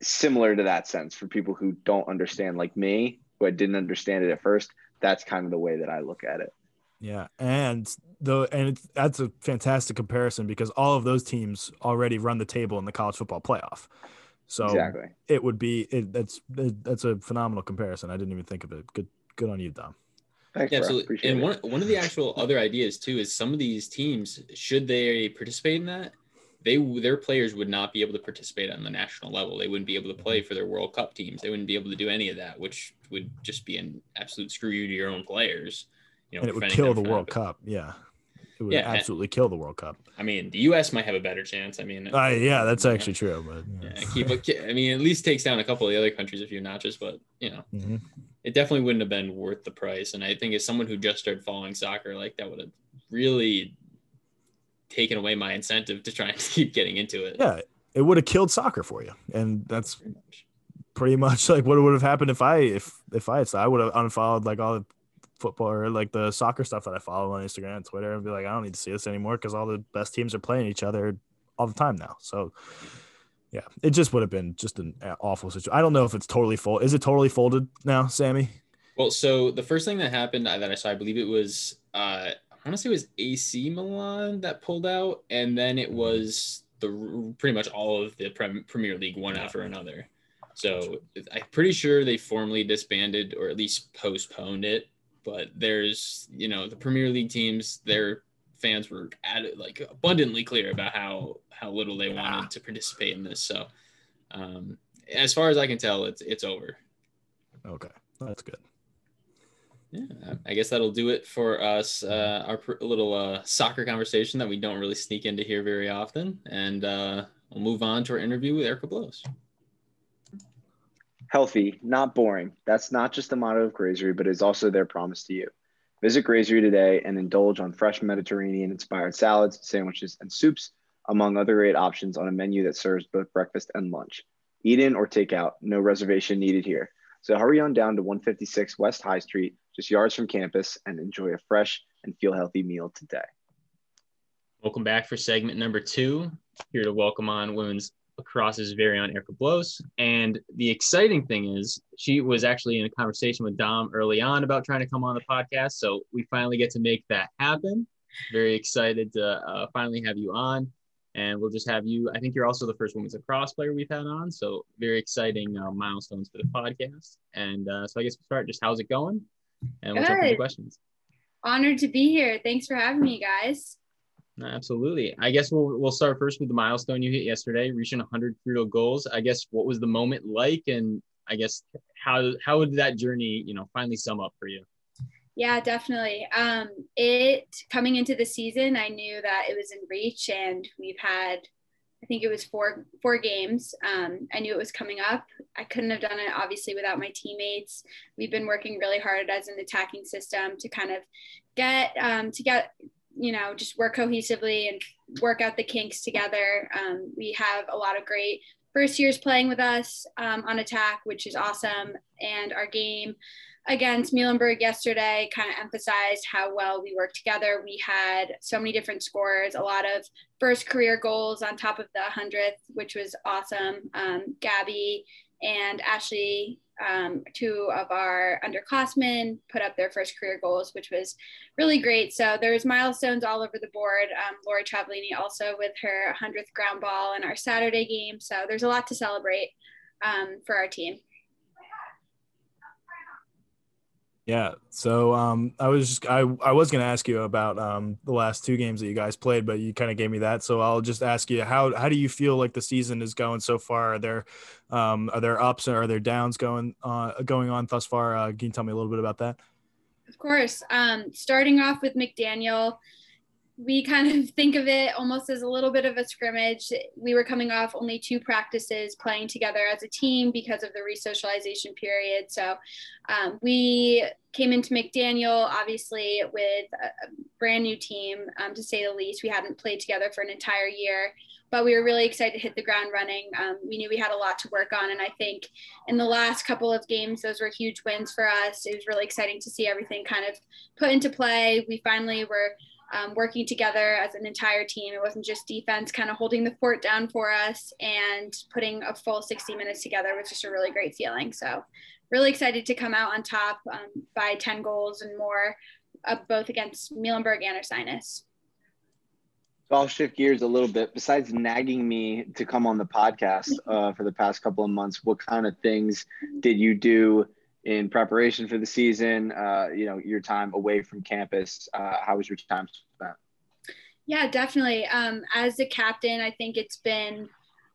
Similar 0.00 0.56
to 0.56 0.64
that 0.64 0.88
sense 0.88 1.14
for 1.14 1.28
people 1.28 1.54
who 1.54 1.72
don't 1.84 2.08
understand, 2.08 2.58
like 2.58 2.76
me, 2.76 3.20
who 3.38 3.46
I 3.46 3.50
didn't 3.50 3.76
understand 3.76 4.24
it 4.24 4.30
at 4.30 4.42
first. 4.42 4.70
That's 5.00 5.22
kind 5.22 5.44
of 5.44 5.52
the 5.52 5.58
way 5.58 5.78
that 5.78 5.88
I 5.88 6.00
look 6.00 6.24
at 6.24 6.40
it. 6.40 6.52
Yeah, 7.00 7.28
and 7.38 7.88
the 8.20 8.48
and 8.52 8.78
that's 8.94 9.20
a 9.20 9.30
fantastic 9.40 9.96
comparison 9.96 10.46
because 10.46 10.70
all 10.70 10.96
of 10.96 11.04
those 11.04 11.22
teams 11.22 11.72
already 11.82 12.18
run 12.18 12.38
the 12.38 12.44
table 12.44 12.78
in 12.78 12.84
the 12.84 12.92
college 12.92 13.16
football 13.16 13.40
playoff. 13.40 13.86
So 14.46 14.66
exactly. 14.66 15.08
it 15.28 15.42
would 15.42 15.58
be 15.58 15.82
it, 15.90 16.12
that's 16.12 16.40
it, 16.56 16.84
that's 16.84 17.04
a 17.04 17.16
phenomenal 17.16 17.62
comparison. 17.62 18.10
I 18.10 18.16
didn't 18.16 18.32
even 18.32 18.44
think 18.44 18.64
of 18.64 18.72
it. 18.72 18.86
Good 18.92 19.08
good 19.34 19.50
on 19.50 19.58
you, 19.58 19.70
Dom. 19.70 19.94
Thanks, 20.54 20.72
yeah, 20.72 20.78
absolutely. 20.78 21.18
And 21.24 21.40
one 21.40 21.58
one 21.62 21.80
of 21.80 21.88
the 21.88 21.96
actual 21.96 22.34
other 22.36 22.58
ideas 22.58 22.98
too 22.98 23.18
is 23.18 23.34
some 23.34 23.52
of 23.52 23.58
these 23.58 23.88
teams, 23.88 24.40
should 24.54 24.86
they 24.86 25.28
participate 25.30 25.76
in 25.76 25.86
that, 25.86 26.12
they 26.64 26.76
their 27.00 27.16
players 27.16 27.54
would 27.54 27.68
not 27.68 27.92
be 27.92 28.02
able 28.02 28.12
to 28.12 28.18
participate 28.18 28.70
on 28.70 28.84
the 28.84 28.90
national 28.90 29.32
level. 29.32 29.58
They 29.58 29.68
wouldn't 29.68 29.86
be 29.86 29.96
able 29.96 30.14
to 30.14 30.22
play 30.22 30.42
for 30.42 30.54
their 30.54 30.66
World 30.66 30.92
Cup 30.92 31.14
teams. 31.14 31.42
They 31.42 31.50
wouldn't 31.50 31.68
be 31.68 31.74
able 31.74 31.90
to 31.90 31.96
do 31.96 32.08
any 32.08 32.28
of 32.28 32.36
that, 32.36 32.58
which 32.58 32.94
would 33.10 33.30
just 33.42 33.64
be 33.64 33.78
an 33.78 34.00
absolute 34.16 34.50
screw 34.50 34.70
you 34.70 34.86
to 34.86 34.92
your 34.92 35.10
own 35.10 35.24
players. 35.24 35.86
You 36.30 36.38
know, 36.38 36.42
and 36.42 36.48
it 36.50 36.54
would 36.54 36.70
kill 36.70 36.94
the 36.94 37.02
World 37.02 37.28
Cup. 37.28 37.58
Yeah. 37.64 37.92
It 38.58 38.64
would 38.64 38.74
yeah, 38.74 38.88
absolutely 38.88 39.28
kill 39.28 39.48
the 39.48 39.56
World 39.56 39.76
Cup. 39.76 39.96
I 40.16 40.22
mean, 40.22 40.50
the 40.50 40.58
U.S. 40.60 40.92
might 40.92 41.04
have 41.04 41.16
a 41.16 41.20
better 41.20 41.42
chance. 41.42 41.80
I 41.80 41.84
mean, 41.84 42.14
uh, 42.14 42.28
yeah, 42.28 42.64
that's 42.64 42.84
actually 42.84 43.14
true. 43.14 43.44
But 43.46 43.64
yeah. 43.82 44.00
yeah, 44.14 44.36
keep. 44.38 44.62
I 44.62 44.72
mean, 44.72 44.92
at 44.92 45.00
least 45.00 45.24
takes 45.24 45.42
down 45.42 45.58
a 45.58 45.64
couple 45.64 45.86
of 45.86 45.92
the 45.92 45.98
other 45.98 46.10
countries 46.10 46.42
a 46.42 46.46
few 46.46 46.60
notches. 46.60 46.96
But 46.96 47.18
you 47.40 47.50
know, 47.50 47.64
mm-hmm. 47.74 47.96
It 48.44 48.54
definitely 48.54 48.80
wouldn't 48.80 49.00
have 49.02 49.08
been 49.08 49.36
worth 49.36 49.64
the 49.64 49.70
price. 49.70 50.14
And 50.14 50.24
I 50.24 50.34
think 50.34 50.54
as 50.54 50.64
someone 50.64 50.86
who 50.86 50.96
just 50.96 51.18
started 51.18 51.44
following 51.44 51.74
soccer, 51.74 52.14
like 52.16 52.36
that 52.36 52.50
would 52.50 52.60
have 52.60 52.70
really 53.10 53.76
taken 54.88 55.16
away 55.16 55.34
my 55.34 55.52
incentive 55.52 56.02
to 56.02 56.12
try 56.12 56.28
and 56.30 56.38
keep 56.38 56.72
getting 56.72 56.96
into 56.96 57.24
it. 57.24 57.36
Yeah, 57.38 57.60
it 57.94 58.02
would 58.02 58.16
have 58.16 58.26
killed 58.26 58.50
soccer 58.50 58.82
for 58.82 59.02
you, 59.02 59.12
and 59.32 59.64
that's 59.66 60.02
pretty 60.94 61.16
much 61.16 61.48
like 61.48 61.64
what 61.64 61.80
would 61.80 61.92
have 61.92 62.02
happened 62.02 62.30
if 62.30 62.42
I 62.42 62.58
if 62.58 62.92
if 63.12 63.28
I 63.28 63.38
had 63.38 63.54
I 63.54 63.66
would 63.66 63.80
have 63.80 63.92
unfollowed 63.94 64.44
like 64.44 64.58
all 64.58 64.74
the 64.74 64.84
football 65.42 65.68
or 65.68 65.90
like 65.90 66.12
the 66.12 66.30
soccer 66.30 66.64
stuff 66.64 66.84
that 66.84 66.94
I 66.94 66.98
follow 66.98 67.32
on 67.32 67.44
Instagram 67.44 67.76
and 67.76 67.84
Twitter 67.84 68.14
and 68.14 68.24
be 68.24 68.30
like, 68.30 68.46
I 68.46 68.52
don't 68.52 68.62
need 68.62 68.74
to 68.74 68.80
see 68.80 68.92
this 68.92 69.06
anymore 69.06 69.36
because 69.36 69.54
all 69.54 69.66
the 69.66 69.82
best 69.92 70.14
teams 70.14 70.34
are 70.34 70.38
playing 70.38 70.68
each 70.68 70.82
other 70.82 71.16
all 71.58 71.66
the 71.66 71.74
time 71.74 71.96
now. 71.96 72.16
So 72.20 72.52
yeah, 73.52 73.62
it 73.82 73.90
just 73.90 74.12
would 74.12 74.22
have 74.22 74.30
been 74.30 74.54
just 74.56 74.78
an 74.78 74.94
awful 75.20 75.50
situation. 75.50 75.76
I 75.76 75.80
don't 75.80 75.92
know 75.92 76.04
if 76.04 76.14
it's 76.14 76.26
totally 76.26 76.56
full. 76.56 76.78
Is 76.78 76.94
it 76.94 77.02
totally 77.02 77.28
folded 77.28 77.68
now, 77.84 78.06
Sammy? 78.06 78.48
Well, 78.96 79.10
so 79.10 79.50
the 79.50 79.62
first 79.62 79.84
thing 79.84 79.98
that 79.98 80.10
happened 80.10 80.46
that 80.46 80.70
I 80.70 80.74
saw, 80.74 80.90
I 80.90 80.94
believe 80.94 81.16
it 81.16 81.24
was, 81.24 81.76
uh, 81.94 82.30
I 82.50 82.68
want 82.68 82.72
to 82.72 82.76
say 82.76 82.88
it 82.88 82.92
was 82.92 83.08
AC 83.18 83.70
Milan 83.70 84.40
that 84.40 84.62
pulled 84.62 84.86
out, 84.86 85.22
and 85.30 85.56
then 85.56 85.78
it 85.78 85.90
was 85.90 86.64
the 86.80 87.34
pretty 87.38 87.54
much 87.54 87.68
all 87.68 88.02
of 88.02 88.16
the 88.16 88.30
Premier 88.30 88.98
League 88.98 89.16
one 89.16 89.36
after 89.36 89.62
another. 89.62 90.08
So 90.54 90.98
I'm 91.32 91.42
pretty 91.50 91.72
sure 91.72 92.04
they 92.04 92.18
formally 92.18 92.64
disbanded 92.64 93.34
or 93.38 93.48
at 93.48 93.56
least 93.56 93.92
postponed 93.94 94.64
it 94.64 94.88
but 95.24 95.48
there's 95.54 96.28
you 96.34 96.48
know 96.48 96.68
the 96.68 96.76
Premier 96.76 97.08
League 97.08 97.30
teams, 97.30 97.80
their 97.84 98.22
fans 98.62 98.88
were 98.88 99.10
added 99.24 99.58
like 99.58 99.80
abundantly 99.90 100.44
clear 100.44 100.70
about 100.70 100.94
how 100.94 101.40
how 101.50 101.70
little 101.70 101.96
they 101.96 102.08
wanted 102.08 102.50
to 102.52 102.60
participate 102.60 103.14
in 103.14 103.22
this. 103.22 103.40
So 103.40 103.66
um, 104.30 104.78
as 105.12 105.34
far 105.34 105.50
as 105.50 105.58
I 105.58 105.66
can 105.66 105.78
tell, 105.78 106.04
it's 106.04 106.22
it's 106.22 106.44
over. 106.44 106.76
Okay, 107.66 107.88
that's 108.20 108.42
good. 108.42 108.56
Yeah, 109.90 110.34
I 110.46 110.54
guess 110.54 110.70
that'll 110.70 110.90
do 110.90 111.10
it 111.10 111.26
for 111.26 111.62
us. 111.62 112.02
Uh, 112.02 112.44
our 112.46 112.56
pr- 112.56 112.72
little 112.80 113.12
uh, 113.12 113.42
soccer 113.44 113.84
conversation 113.84 114.38
that 114.38 114.48
we 114.48 114.56
don't 114.56 114.78
really 114.78 114.94
sneak 114.94 115.26
into 115.26 115.42
here 115.42 115.62
very 115.62 115.90
often, 115.90 116.38
and 116.46 116.84
uh, 116.84 117.26
we'll 117.50 117.62
move 117.62 117.82
on 117.82 118.02
to 118.04 118.14
our 118.14 118.18
interview 118.18 118.54
with 118.54 118.64
Erika 118.64 118.86
Bloes 118.86 119.22
healthy, 121.32 121.78
not 121.82 122.14
boring. 122.14 122.52
That's 122.66 122.92
not 122.92 123.10
just 123.10 123.30
the 123.30 123.36
motto 123.36 123.62
of 123.62 123.72
Grazery, 123.72 124.14
but 124.14 124.26
is 124.26 124.42
also 124.42 124.68
their 124.68 124.84
promise 124.84 125.24
to 125.24 125.32
you. 125.32 125.48
Visit 126.02 126.24
Grazery 126.24 126.60
today 126.60 127.00
and 127.04 127.16
indulge 127.16 127.60
on 127.60 127.72
fresh 127.72 128.02
Mediterranean 128.02 128.72
inspired 128.72 129.14
salads, 129.14 129.60
sandwiches, 129.62 130.18
and 130.20 130.32
soups, 130.32 130.72
among 131.08 131.36
other 131.36 131.54
great 131.54 131.76
options 131.76 132.16
on 132.16 132.26
a 132.26 132.32
menu 132.32 132.64
that 132.64 132.76
serves 132.76 133.06
both 133.06 133.32
breakfast 133.32 133.70
and 133.76 133.92
lunch. 133.92 134.24
Eat 134.64 134.80
in 134.80 134.96
or 134.96 135.06
take 135.06 135.32
out, 135.32 135.54
no 135.62 135.78
reservation 135.78 136.40
needed 136.40 136.66
here. 136.66 136.90
So 137.20 137.38
hurry 137.38 137.60
on 137.60 137.72
down 137.72 137.94
to 137.94 138.02
156 138.02 138.80
West 138.80 139.00
High 139.00 139.20
Street, 139.20 139.54
just 139.76 139.92
yards 139.92 140.12
from 140.12 140.26
campus, 140.26 140.76
and 140.86 140.98
enjoy 140.98 141.34
a 141.34 141.38
fresh 141.46 141.80
and 142.02 142.18
feel 142.18 142.32
healthy 142.32 142.64
meal 142.64 142.90
today. 142.92 143.22
Welcome 144.60 144.82
back 144.82 145.08
for 145.08 145.16
segment 145.16 145.56
number 145.56 145.78
two. 145.78 146.32
Here 146.72 146.82
to 146.82 146.92
welcome 146.92 147.28
on 147.28 147.54
women's 147.54 147.92
lacrosse's 148.22 148.72
very 148.72 148.98
own 148.98 149.10
Erika 149.10 149.32
Bloes. 149.32 149.80
And 149.98 150.38
the 150.56 150.70
exciting 150.70 151.26
thing 151.26 151.56
is, 151.56 151.80
she 151.98 152.20
was 152.20 152.44
actually 152.44 152.78
in 152.78 152.86
a 152.86 152.90
conversation 152.90 153.44
with 153.44 153.56
Dom 153.56 153.90
early 153.92 154.20
on 154.20 154.44
about 154.44 154.64
trying 154.64 154.80
to 154.80 154.86
come 154.86 155.04
on 155.04 155.14
the 155.14 155.22
podcast. 155.28 155.72
So 155.72 156.02
we 156.12 156.24
finally 156.24 156.56
get 156.56 156.70
to 156.70 156.80
make 156.80 157.04
that 157.08 157.30
happen. 157.38 157.86
Very 158.32 158.54
excited 158.54 159.12
to 159.14 159.24
uh, 159.24 159.66
finally 159.72 160.02
have 160.06 160.16
you 160.16 160.32
on. 160.32 160.70
And 161.14 161.38
we'll 161.40 161.50
just 161.50 161.68
have 161.68 161.86
you. 161.86 162.10
I 162.14 162.20
think 162.20 162.34
you're 162.34 162.46
also 162.46 162.66
the 162.66 162.74
first 162.74 162.94
women's 162.94 163.14
lacrosse 163.14 163.52
player 163.52 163.74
we've 163.74 163.86
had 163.90 164.06
on. 164.06 164.30
So 164.30 164.64
very 164.78 164.98
exciting 164.98 165.58
uh, 165.58 165.70
milestones 165.70 166.30
for 166.30 166.38
the 166.38 166.44
podcast. 166.44 167.18
And 167.34 167.68
uh, 167.68 167.86
so 167.86 168.00
I 168.00 168.04
guess 168.04 168.16
we'll 168.18 168.24
start. 168.24 168.46
Just 168.46 168.60
how's 168.62 168.80
it 168.80 168.88
going? 168.88 169.20
And 169.82 169.94
we'll 169.94 170.02
Good. 170.02 170.08
jump 170.08 170.22
into 170.22 170.36
questions. 170.36 170.78
Honored 171.44 171.78
to 171.78 171.88
be 171.88 172.10
here. 172.10 172.40
Thanks 172.42 172.66
for 172.66 172.76
having 172.76 173.02
me, 173.02 173.20
guys. 173.20 173.76
Absolutely. 174.40 175.14
I 175.18 175.30
guess 175.30 175.52
we'll 175.52 175.78
we'll 175.78 175.92
start 175.92 176.18
first 176.18 176.40
with 176.40 176.48
the 176.48 176.54
milestone 176.54 177.02
you 177.02 177.12
hit 177.12 177.24
yesterday, 177.24 177.70
reaching 177.70 177.98
100 177.98 178.36
Fruto 178.46 178.68
goals. 178.68 179.06
I 179.06 179.20
guess 179.20 179.46
what 179.50 179.66
was 179.66 179.78
the 179.78 179.86
moment 179.86 180.24
like, 180.26 180.62
and 180.68 181.02
I 181.28 181.36
guess 181.36 181.62
how 182.02 182.32
how 182.44 182.58
would 182.58 182.76
that 182.76 182.96
journey, 182.96 183.42
you 183.46 183.54
know, 183.54 183.68
finally 183.72 183.96
sum 183.96 184.20
up 184.20 184.32
for 184.38 184.48
you? 184.48 184.64
Yeah, 185.34 185.60
definitely. 185.60 186.26
Um, 186.34 186.68
it 186.96 187.46
coming 187.70 187.96
into 187.96 188.14
the 188.14 188.24
season, 188.24 188.76
I 188.76 188.88
knew 188.88 189.20
that 189.20 189.44
it 189.48 189.56
was 189.56 189.70
in 189.70 189.80
reach, 189.88 190.30
and 190.30 190.66
we've 190.78 190.98
had, 190.98 191.40
I 192.02 192.06
think 192.06 192.22
it 192.22 192.28
was 192.28 192.44
four 192.44 192.86
four 193.02 193.18
games. 193.18 193.74
Um, 193.86 194.28
I 194.32 194.40
knew 194.40 194.54
it 194.54 194.58
was 194.58 194.72
coming 194.72 194.98
up. 195.00 195.26
I 195.56 195.64
couldn't 195.64 195.90
have 195.90 196.00
done 196.00 196.18
it 196.18 196.32
obviously 196.34 196.74
without 196.74 196.98
my 196.98 197.12
teammates. 197.14 197.84
We've 198.16 198.30
been 198.30 198.46
working 198.46 198.78
really 198.78 198.98
hard 198.98 199.28
as 199.28 199.48
an 199.48 199.58
attacking 199.60 200.06
system 200.06 200.56
to 200.58 200.68
kind 200.70 200.90
of 200.90 200.98
get 201.54 201.92
um, 202.00 202.30
to 202.32 202.42
get 202.42 202.72
you 203.18 203.32
know, 203.32 203.54
just 203.54 203.78
work 203.78 203.96
cohesively 203.96 204.68
and 204.68 204.80
work 205.20 205.40
out 205.40 205.56
the 205.56 205.64
kinks 205.64 206.02
together. 206.02 206.68
Um, 206.78 207.12
we 207.16 207.32
have 207.32 207.66
a 207.68 207.76
lot 207.76 207.98
of 207.98 208.04
great 208.04 208.40
first 208.72 208.98
years 208.98 209.18
playing 209.18 209.48
with 209.48 209.60
us 209.60 210.06
um, 210.16 210.44
on 210.46 210.58
attack, 210.58 211.00
which 211.04 211.26
is 211.26 211.36
awesome. 211.36 211.92
And 212.20 212.52
our 212.52 212.66
game 212.66 213.14
against 213.68 214.12
Muhlenberg 214.12 214.60
yesterday 214.60 215.30
kind 215.34 215.50
of 215.50 215.56
emphasized 215.60 216.26
how 216.30 216.54
well 216.54 216.82
we 216.82 216.94
work 216.96 217.12
together. 217.12 217.62
We 217.64 217.80
had 217.84 218.34
so 218.40 218.58
many 218.58 218.72
different 218.72 219.02
scores, 219.02 219.54
a 219.54 219.60
lot 219.60 219.84
of 219.84 220.04
first 220.40 220.68
career 220.68 220.98
goals 221.00 221.42
on 221.42 221.56
top 221.56 221.78
of 221.78 221.86
the 221.94 222.00
100th, 222.00 222.58
which 222.68 222.96
was 222.96 223.14
awesome. 223.24 223.90
Um, 223.94 224.34
Gabby 224.40 225.04
and 225.42 225.80
Ashley 225.82 226.58
um, 226.88 227.22
two 227.34 227.70
of 227.74 227.90
our 227.90 228.40
underclassmen 228.44 229.38
put 229.50 229.62
up 229.62 229.76
their 229.76 229.90
first 229.90 230.18
career 230.18 230.38
goals, 230.42 230.72
which 230.74 230.90
was 230.90 231.16
really 231.58 231.78
great. 231.78 232.12
So 232.12 232.36
there's 232.40 232.64
milestones 232.64 233.24
all 233.24 233.42
over 233.42 233.58
the 233.60 233.70
board. 233.72 234.08
Um, 234.12 234.36
Lori 234.46 234.64
Travellini 234.64 235.16
also 235.18 235.54
with 235.58 235.72
her 235.82 236.14
100th 236.20 236.52
ground 236.54 236.80
ball 236.80 237.14
in 237.14 237.24
our 237.24 237.36
Saturday 237.36 237.84
game. 237.84 238.20
So 238.20 238.44
there's 238.48 238.62
a 238.62 238.68
lot 238.68 238.86
to 238.88 238.94
celebrate 238.94 239.50
um, 240.04 240.40
for 240.44 240.56
our 240.56 240.68
team. 240.68 240.98
Yeah. 244.26 244.52
So 244.70 245.12
um, 245.14 245.52
I 245.58 245.68
was 245.68 245.88
just 245.88 246.06
I, 246.06 246.20
I 246.20 246.52
was 246.52 246.70
gonna 246.70 246.84
ask 246.84 247.08
you 247.08 247.22
about 247.22 247.58
um, 247.58 247.98
the 248.04 248.12
last 248.12 248.44
two 248.44 248.56
games 248.56 248.80
that 248.80 248.86
you 248.86 248.94
guys 248.94 249.16
played, 249.16 249.44
but 249.44 249.58
you 249.58 249.74
kind 249.74 249.90
of 249.90 249.96
gave 249.96 250.10
me 250.10 250.18
that. 250.18 250.44
So 250.44 250.60
I'll 250.60 250.80
just 250.80 251.02
ask 251.02 251.28
you 251.28 251.42
how 251.42 251.74
how 251.74 251.88
do 251.88 251.96
you 251.96 252.08
feel 252.08 252.36
like 252.36 252.52
the 252.52 252.62
season 252.62 253.02
is 253.02 253.14
going 253.14 253.40
so 253.40 253.58
far? 253.58 253.94
Are 253.94 253.98
there 253.98 254.24
um, 254.70 255.10
are 255.12 255.20
there 255.20 255.42
ups 255.42 255.66
or 255.66 255.82
are 255.82 255.86
there 255.88 255.98
downs 255.98 256.36
going 256.36 256.76
uh, 256.84 257.20
going 257.24 257.50
on 257.50 257.66
thus 257.66 257.84
far? 257.84 258.16
Uh, 258.16 258.26
can 258.28 258.46
you 258.46 258.50
tell 258.50 258.64
me 258.64 258.72
a 258.72 258.76
little 258.76 258.90
bit 258.90 259.00
about 259.00 259.18
that? 259.18 259.40
Of 260.08 260.18
course. 260.18 260.62
Um, 260.70 261.12
starting 261.12 261.60
off 261.60 261.82
with 261.82 261.94
McDaniel, 261.94 262.78
we 263.56 263.84
kind 263.84 264.08
of 264.08 264.30
think 264.34 264.54
of 264.56 264.66
it 264.66 264.94
almost 264.96 265.30
as 265.30 265.42
a 265.42 265.48
little 265.48 265.70
bit 265.70 265.84
of 265.84 265.96
a 265.96 266.06
scrimmage. 266.06 266.72
We 266.96 267.14
were 267.14 267.24
coming 267.24 267.50
off 267.50 267.74
only 267.74 267.98
two 267.98 268.20
practices 268.20 268.96
playing 268.96 269.28
together 269.28 269.60
as 269.72 269.82
a 269.82 269.88
team 269.88 270.30
because 270.30 270.62
of 270.62 270.70
the 270.72 270.80
resocialization 270.80 271.74
period. 271.76 272.26
So 272.28 272.56
um, 273.08 273.38
we 273.42 274.04
came 274.32 274.52
into 274.52 274.74
McDaniel, 274.74 275.46
obviously, 275.50 276.22
with 276.32 276.66
a 276.82 276.88
brand 277.38 277.64
new 277.64 277.76
team, 277.76 278.18
um, 278.42 278.54
to 278.54 278.62
say 278.62 278.86
the 278.86 278.92
least. 278.92 279.22
We 279.22 279.28
hadn't 279.28 279.58
played 279.58 279.80
together 279.80 280.10
for 280.14 280.22
an 280.22 280.30
entire 280.30 280.68
year, 280.68 281.12
but 281.50 281.66
we 281.66 281.74
were 281.74 281.84
really 281.84 282.06
excited 282.06 282.34
to 282.34 282.38
hit 282.38 282.54
the 282.56 282.62
ground 282.62 282.92
running. 282.94 283.28
Um, 283.38 283.58
we 283.68 283.76
knew 283.76 283.90
we 283.90 283.98
had 283.98 284.12
a 284.12 284.16
lot 284.16 284.38
to 284.38 284.48
work 284.50 284.72
on. 284.72 284.90
And 284.90 285.02
I 285.02 285.10
think 285.18 285.48
in 285.86 285.98
the 285.98 286.04
last 286.04 286.46
couple 286.46 286.72
of 286.72 286.88
games, 286.88 287.20
those 287.20 287.42
were 287.42 287.50
huge 287.50 287.82
wins 287.84 288.14
for 288.14 288.26
us. 288.26 288.64
It 288.64 288.74
was 288.74 288.86
really 288.88 289.04
exciting 289.04 289.38
to 289.40 289.50
see 289.50 289.66
everything 289.66 290.04
kind 290.04 290.24
of 290.24 290.36
put 290.78 290.90
into 290.90 291.10
play. 291.10 291.66
We 291.68 291.82
finally 291.84 292.24
were 292.24 292.52
um, 292.92 293.14
working 293.14 293.46
together 293.46 293.96
as 293.96 294.14
an 294.14 294.26
entire 294.26 294.64
team. 294.64 294.92
It 294.94 295.00
wasn't 295.02 295.24
just 295.24 295.46
defense 295.46 295.90
kind 295.90 296.10
of 296.10 296.16
holding 296.16 296.44
the 296.44 296.56
fort 296.60 296.82
down 296.82 297.08
for 297.08 297.32
us 297.32 297.72
and 297.80 298.34
putting 298.52 298.82
a 298.82 298.94
full 298.94 299.22
60 299.22 299.54
minutes 299.54 299.82
together 299.82 300.14
was 300.16 300.28
just 300.28 300.44
a 300.44 300.50
really 300.50 300.70
great 300.70 300.94
feeling. 300.94 301.32
So, 301.32 301.64
really 302.10 302.30
excited 302.30 302.66
to 302.66 302.74
come 302.74 302.92
out 302.92 303.14
on 303.14 303.22
top 303.22 303.60
um, 303.72 304.04
by 304.14 304.34
10 304.38 304.60
goals 304.60 305.00
and 305.00 305.16
more, 305.16 305.56
uh, 306.04 306.16
both 306.28 306.50
against 306.50 306.94
Muhlenberg 306.94 307.42
and 307.42 307.56
Ursinus. 307.56 308.22
So 309.70 309.76
I'll 309.78 309.88
shift 309.88 310.18
gears 310.18 310.42
a 310.42 310.46
little 310.46 310.68
bit. 310.68 310.92
Besides 310.92 311.32
nagging 311.32 311.88
me 311.88 312.24
to 312.34 312.44
come 312.44 312.66
on 312.66 312.76
the 312.76 312.84
podcast 312.84 313.52
uh, 313.66 313.94
for 313.94 314.04
the 314.04 314.12
past 314.12 314.42
couple 314.42 314.64
of 314.64 314.70
months, 314.70 315.02
what 315.02 315.18
kind 315.18 315.46
of 315.46 315.56
things 315.62 316.04
did 316.40 316.58
you 316.58 316.74
do 316.74 317.26
in 317.64 317.88
preparation 317.88 318.48
for 318.48 318.58
the 318.58 318.66
season, 318.66 319.32
uh, 319.32 319.68
you 319.74 319.86
know, 319.86 319.98
your 319.98 320.20
time 320.20 320.52
away 320.54 320.82
from 320.82 321.02
campus, 321.02 321.68
uh, 321.74 321.96
how 322.00 322.16
was 322.16 322.28
your 322.28 322.36
time 322.48 322.66
spent? 322.96 323.14
Yeah, 324.06 324.28
definitely. 324.28 324.86
Um, 324.86 325.22
as 325.34 325.60
a 325.60 325.66
captain, 325.66 326.20
I 326.20 326.32
think 326.32 326.56
it's 326.56 326.78
been 326.78 327.28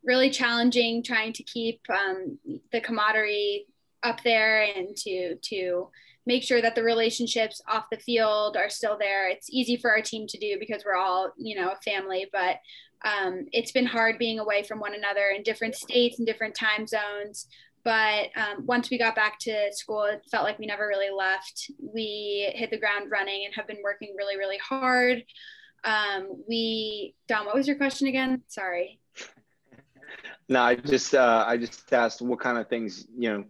really 0.03 0.29
challenging 0.29 1.03
trying 1.03 1.33
to 1.33 1.43
keep 1.43 1.81
um, 1.89 2.37
the 2.71 2.81
camaraderie 2.81 3.65
up 4.03 4.21
there 4.23 4.63
and 4.63 4.95
to 4.95 5.35
to 5.35 5.89
make 6.25 6.43
sure 6.43 6.61
that 6.61 6.75
the 6.75 6.83
relationships 6.83 7.61
off 7.69 7.85
the 7.89 7.97
field 7.97 8.57
are 8.57 8.69
still 8.69 8.97
there. 8.97 9.29
It's 9.29 9.49
easy 9.49 9.77
for 9.77 9.89
our 9.89 10.01
team 10.01 10.27
to 10.27 10.37
do 10.37 10.57
because 10.59 10.83
we're 10.85 10.97
all, 10.97 11.31
you 11.37 11.55
know, 11.55 11.69
a 11.71 11.89
family, 11.89 12.27
but 12.33 12.57
um, 13.05 13.45
it's 13.53 13.71
been 13.71 13.85
hard 13.85 14.17
being 14.17 14.39
away 14.39 14.63
from 14.63 14.79
one 14.79 14.93
another 14.93 15.29
in 15.35 15.43
different 15.43 15.75
states 15.75 16.17
and 16.17 16.27
different 16.27 16.53
time 16.53 16.85
zones. 16.85 17.47
But 17.87 18.31
um, 18.35 18.65
once 18.65 18.89
we 18.89 18.97
got 18.97 19.15
back 19.15 19.39
to 19.39 19.71
school, 19.71 20.03
it 20.03 20.21
felt 20.29 20.43
like 20.43 20.59
we 20.59 20.65
never 20.65 20.85
really 20.85 21.09
left. 21.09 21.71
We 21.79 22.51
hit 22.53 22.69
the 22.69 22.77
ground 22.77 23.09
running 23.09 23.45
and 23.45 23.55
have 23.55 23.65
been 23.65 23.77
working 23.81 24.13
really, 24.17 24.35
really 24.35 24.57
hard. 24.57 25.23
Um, 25.85 26.43
we, 26.49 27.15
Dom, 27.29 27.45
what 27.45 27.55
was 27.55 27.65
your 27.65 27.77
question 27.77 28.09
again? 28.09 28.43
Sorry. 28.49 28.99
No, 30.49 30.63
I 30.63 30.75
just 30.75 31.15
uh, 31.15 31.45
I 31.47 31.55
just 31.55 31.93
asked 31.93 32.21
what 32.21 32.41
kind 32.41 32.57
of 32.57 32.67
things 32.67 33.07
you 33.17 33.31
know 33.31 33.45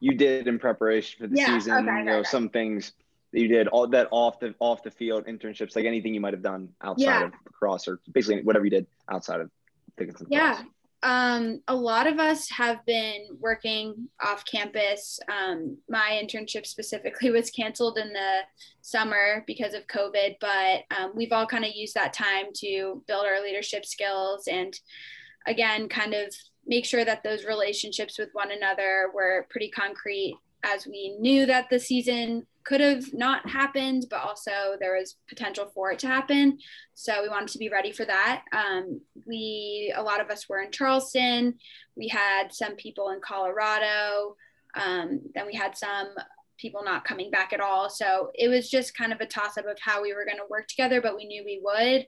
you 0.00 0.14
did 0.18 0.48
in 0.48 0.58
preparation 0.58 1.22
for 1.22 1.26
the 1.26 1.38
yeah, 1.38 1.46
season. 1.46 1.88
Okay, 1.88 1.98
you 1.98 2.04
know, 2.04 2.18
okay. 2.18 2.28
some 2.28 2.50
things 2.50 2.92
that 3.32 3.40
you 3.40 3.48
did 3.48 3.68
all 3.68 3.88
that 3.88 4.08
off 4.10 4.38
the 4.38 4.54
off 4.58 4.82
the 4.82 4.90
field 4.90 5.24
internships, 5.24 5.74
like 5.74 5.86
anything 5.86 6.12
you 6.12 6.20
might 6.20 6.34
have 6.34 6.42
done 6.42 6.68
outside 6.82 7.04
yeah. 7.04 7.24
of 7.24 7.32
cross 7.54 7.88
or 7.88 8.00
basically 8.12 8.42
whatever 8.42 8.66
you 8.66 8.70
did 8.70 8.86
outside 9.10 9.40
of 9.40 9.50
tickets 9.96 10.20
and 10.20 10.28
yeah 10.30 10.60
um, 11.02 11.62
a 11.68 11.74
lot 11.74 12.06
of 12.06 12.18
us 12.18 12.48
have 12.50 12.84
been 12.84 13.26
working 13.38 14.08
off 14.20 14.44
campus. 14.44 15.20
Um, 15.28 15.78
my 15.88 16.20
internship 16.22 16.66
specifically 16.66 17.30
was 17.32 17.50
canceled 17.50 17.98
in 17.98 18.12
the 18.12 18.38
summer 18.80 19.44
because 19.46 19.74
of 19.74 19.86
COVID, 19.86 20.36
but 20.40 20.82
um, 20.96 21.12
we've 21.14 21.32
all 21.32 21.46
kind 21.46 21.64
of 21.64 21.72
used 21.74 21.94
that 21.94 22.12
time 22.12 22.46
to 22.56 23.02
build 23.06 23.26
our 23.26 23.42
leadership 23.42 23.86
skills 23.86 24.48
and, 24.48 24.78
again, 25.46 25.88
kind 25.88 26.14
of 26.14 26.34
make 26.66 26.84
sure 26.84 27.04
that 27.04 27.22
those 27.22 27.44
relationships 27.44 28.18
with 28.18 28.28
one 28.32 28.50
another 28.50 29.10
were 29.14 29.46
pretty 29.50 29.70
concrete 29.70 30.36
as 30.74 30.86
we 30.86 31.16
knew 31.18 31.46
that 31.46 31.70
the 31.70 31.78
season 31.78 32.46
could 32.64 32.80
have 32.80 33.14
not 33.14 33.48
happened, 33.48 34.04
but 34.10 34.20
also 34.20 34.76
there 34.78 34.96
was 34.98 35.16
potential 35.26 35.70
for 35.74 35.90
it 35.90 35.98
to 36.00 36.06
happen. 36.06 36.58
So 36.94 37.22
we 37.22 37.28
wanted 37.28 37.48
to 37.48 37.58
be 37.58 37.70
ready 37.70 37.92
for 37.92 38.04
that. 38.04 38.44
Um, 38.52 39.00
we, 39.26 39.92
a 39.96 40.02
lot 40.02 40.20
of 40.20 40.28
us 40.28 40.48
were 40.48 40.60
in 40.60 40.70
Charleston. 40.70 41.54
We 41.96 42.08
had 42.08 42.52
some 42.52 42.76
people 42.76 43.08
in 43.10 43.20
Colorado. 43.20 44.36
Um, 44.74 45.20
then 45.34 45.46
we 45.46 45.54
had 45.54 45.78
some 45.78 46.08
people 46.58 46.82
not 46.84 47.06
coming 47.06 47.30
back 47.30 47.54
at 47.54 47.60
all. 47.60 47.88
So 47.88 48.30
it 48.34 48.48
was 48.48 48.68
just 48.68 48.96
kind 48.96 49.14
of 49.14 49.20
a 49.20 49.26
toss 49.26 49.56
up 49.56 49.66
of 49.66 49.78
how 49.80 50.02
we 50.02 50.12
were 50.12 50.26
going 50.26 50.36
to 50.36 50.50
work 50.50 50.68
together, 50.68 51.00
but 51.00 51.16
we 51.16 51.24
knew 51.24 51.44
we 51.44 51.62
would 51.64 52.06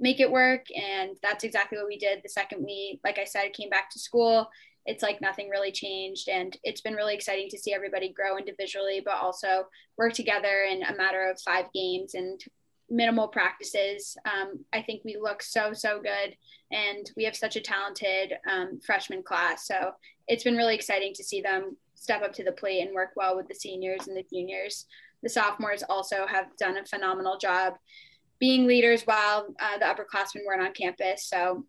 make 0.00 0.18
it 0.18 0.30
work. 0.30 0.66
And 0.74 1.10
that's 1.22 1.44
exactly 1.44 1.78
what 1.78 1.86
we 1.86 1.98
did 1.98 2.20
the 2.22 2.30
second 2.30 2.64
we, 2.64 2.98
like 3.04 3.18
I 3.18 3.24
said, 3.24 3.52
came 3.52 3.68
back 3.68 3.90
to 3.90 4.00
school 4.00 4.48
it's 4.86 5.02
like 5.02 5.20
nothing 5.20 5.48
really 5.48 5.72
changed 5.72 6.28
and 6.28 6.56
it's 6.64 6.80
been 6.80 6.94
really 6.94 7.14
exciting 7.14 7.48
to 7.50 7.58
see 7.58 7.72
everybody 7.72 8.12
grow 8.12 8.38
individually 8.38 9.02
but 9.04 9.14
also 9.14 9.66
work 9.98 10.12
together 10.12 10.64
in 10.70 10.82
a 10.82 10.96
matter 10.96 11.30
of 11.30 11.40
five 11.40 11.66
games 11.74 12.14
and 12.14 12.40
minimal 12.88 13.28
practices. 13.28 14.16
Um, 14.24 14.64
i 14.72 14.82
think 14.82 15.02
we 15.04 15.16
look 15.20 15.42
so 15.42 15.72
so 15.72 16.00
good 16.00 16.34
and 16.72 17.10
we 17.16 17.24
have 17.24 17.36
such 17.36 17.56
a 17.56 17.60
talented 17.60 18.34
um, 18.48 18.80
freshman 18.84 19.22
class. 19.22 19.66
So 19.66 19.92
it's 20.28 20.44
been 20.44 20.56
really 20.56 20.74
exciting 20.74 21.12
to 21.14 21.24
see 21.24 21.40
them 21.40 21.76
step 21.94 22.22
up 22.22 22.32
to 22.34 22.44
the 22.44 22.52
plate 22.52 22.80
and 22.80 22.94
work 22.94 23.10
well 23.16 23.36
with 23.36 23.48
the 23.48 23.54
seniors 23.54 24.06
and 24.06 24.16
the 24.16 24.24
juniors. 24.32 24.86
The 25.22 25.28
sophomores 25.28 25.82
also 25.88 26.26
have 26.26 26.56
done 26.56 26.78
a 26.78 26.86
phenomenal 26.86 27.36
job 27.38 27.74
being 28.38 28.66
leaders 28.66 29.02
while 29.02 29.48
uh, 29.60 29.78
the 29.78 29.84
upperclassmen 29.84 30.46
weren't 30.46 30.62
on 30.62 30.72
campus. 30.72 31.26
So 31.26 31.66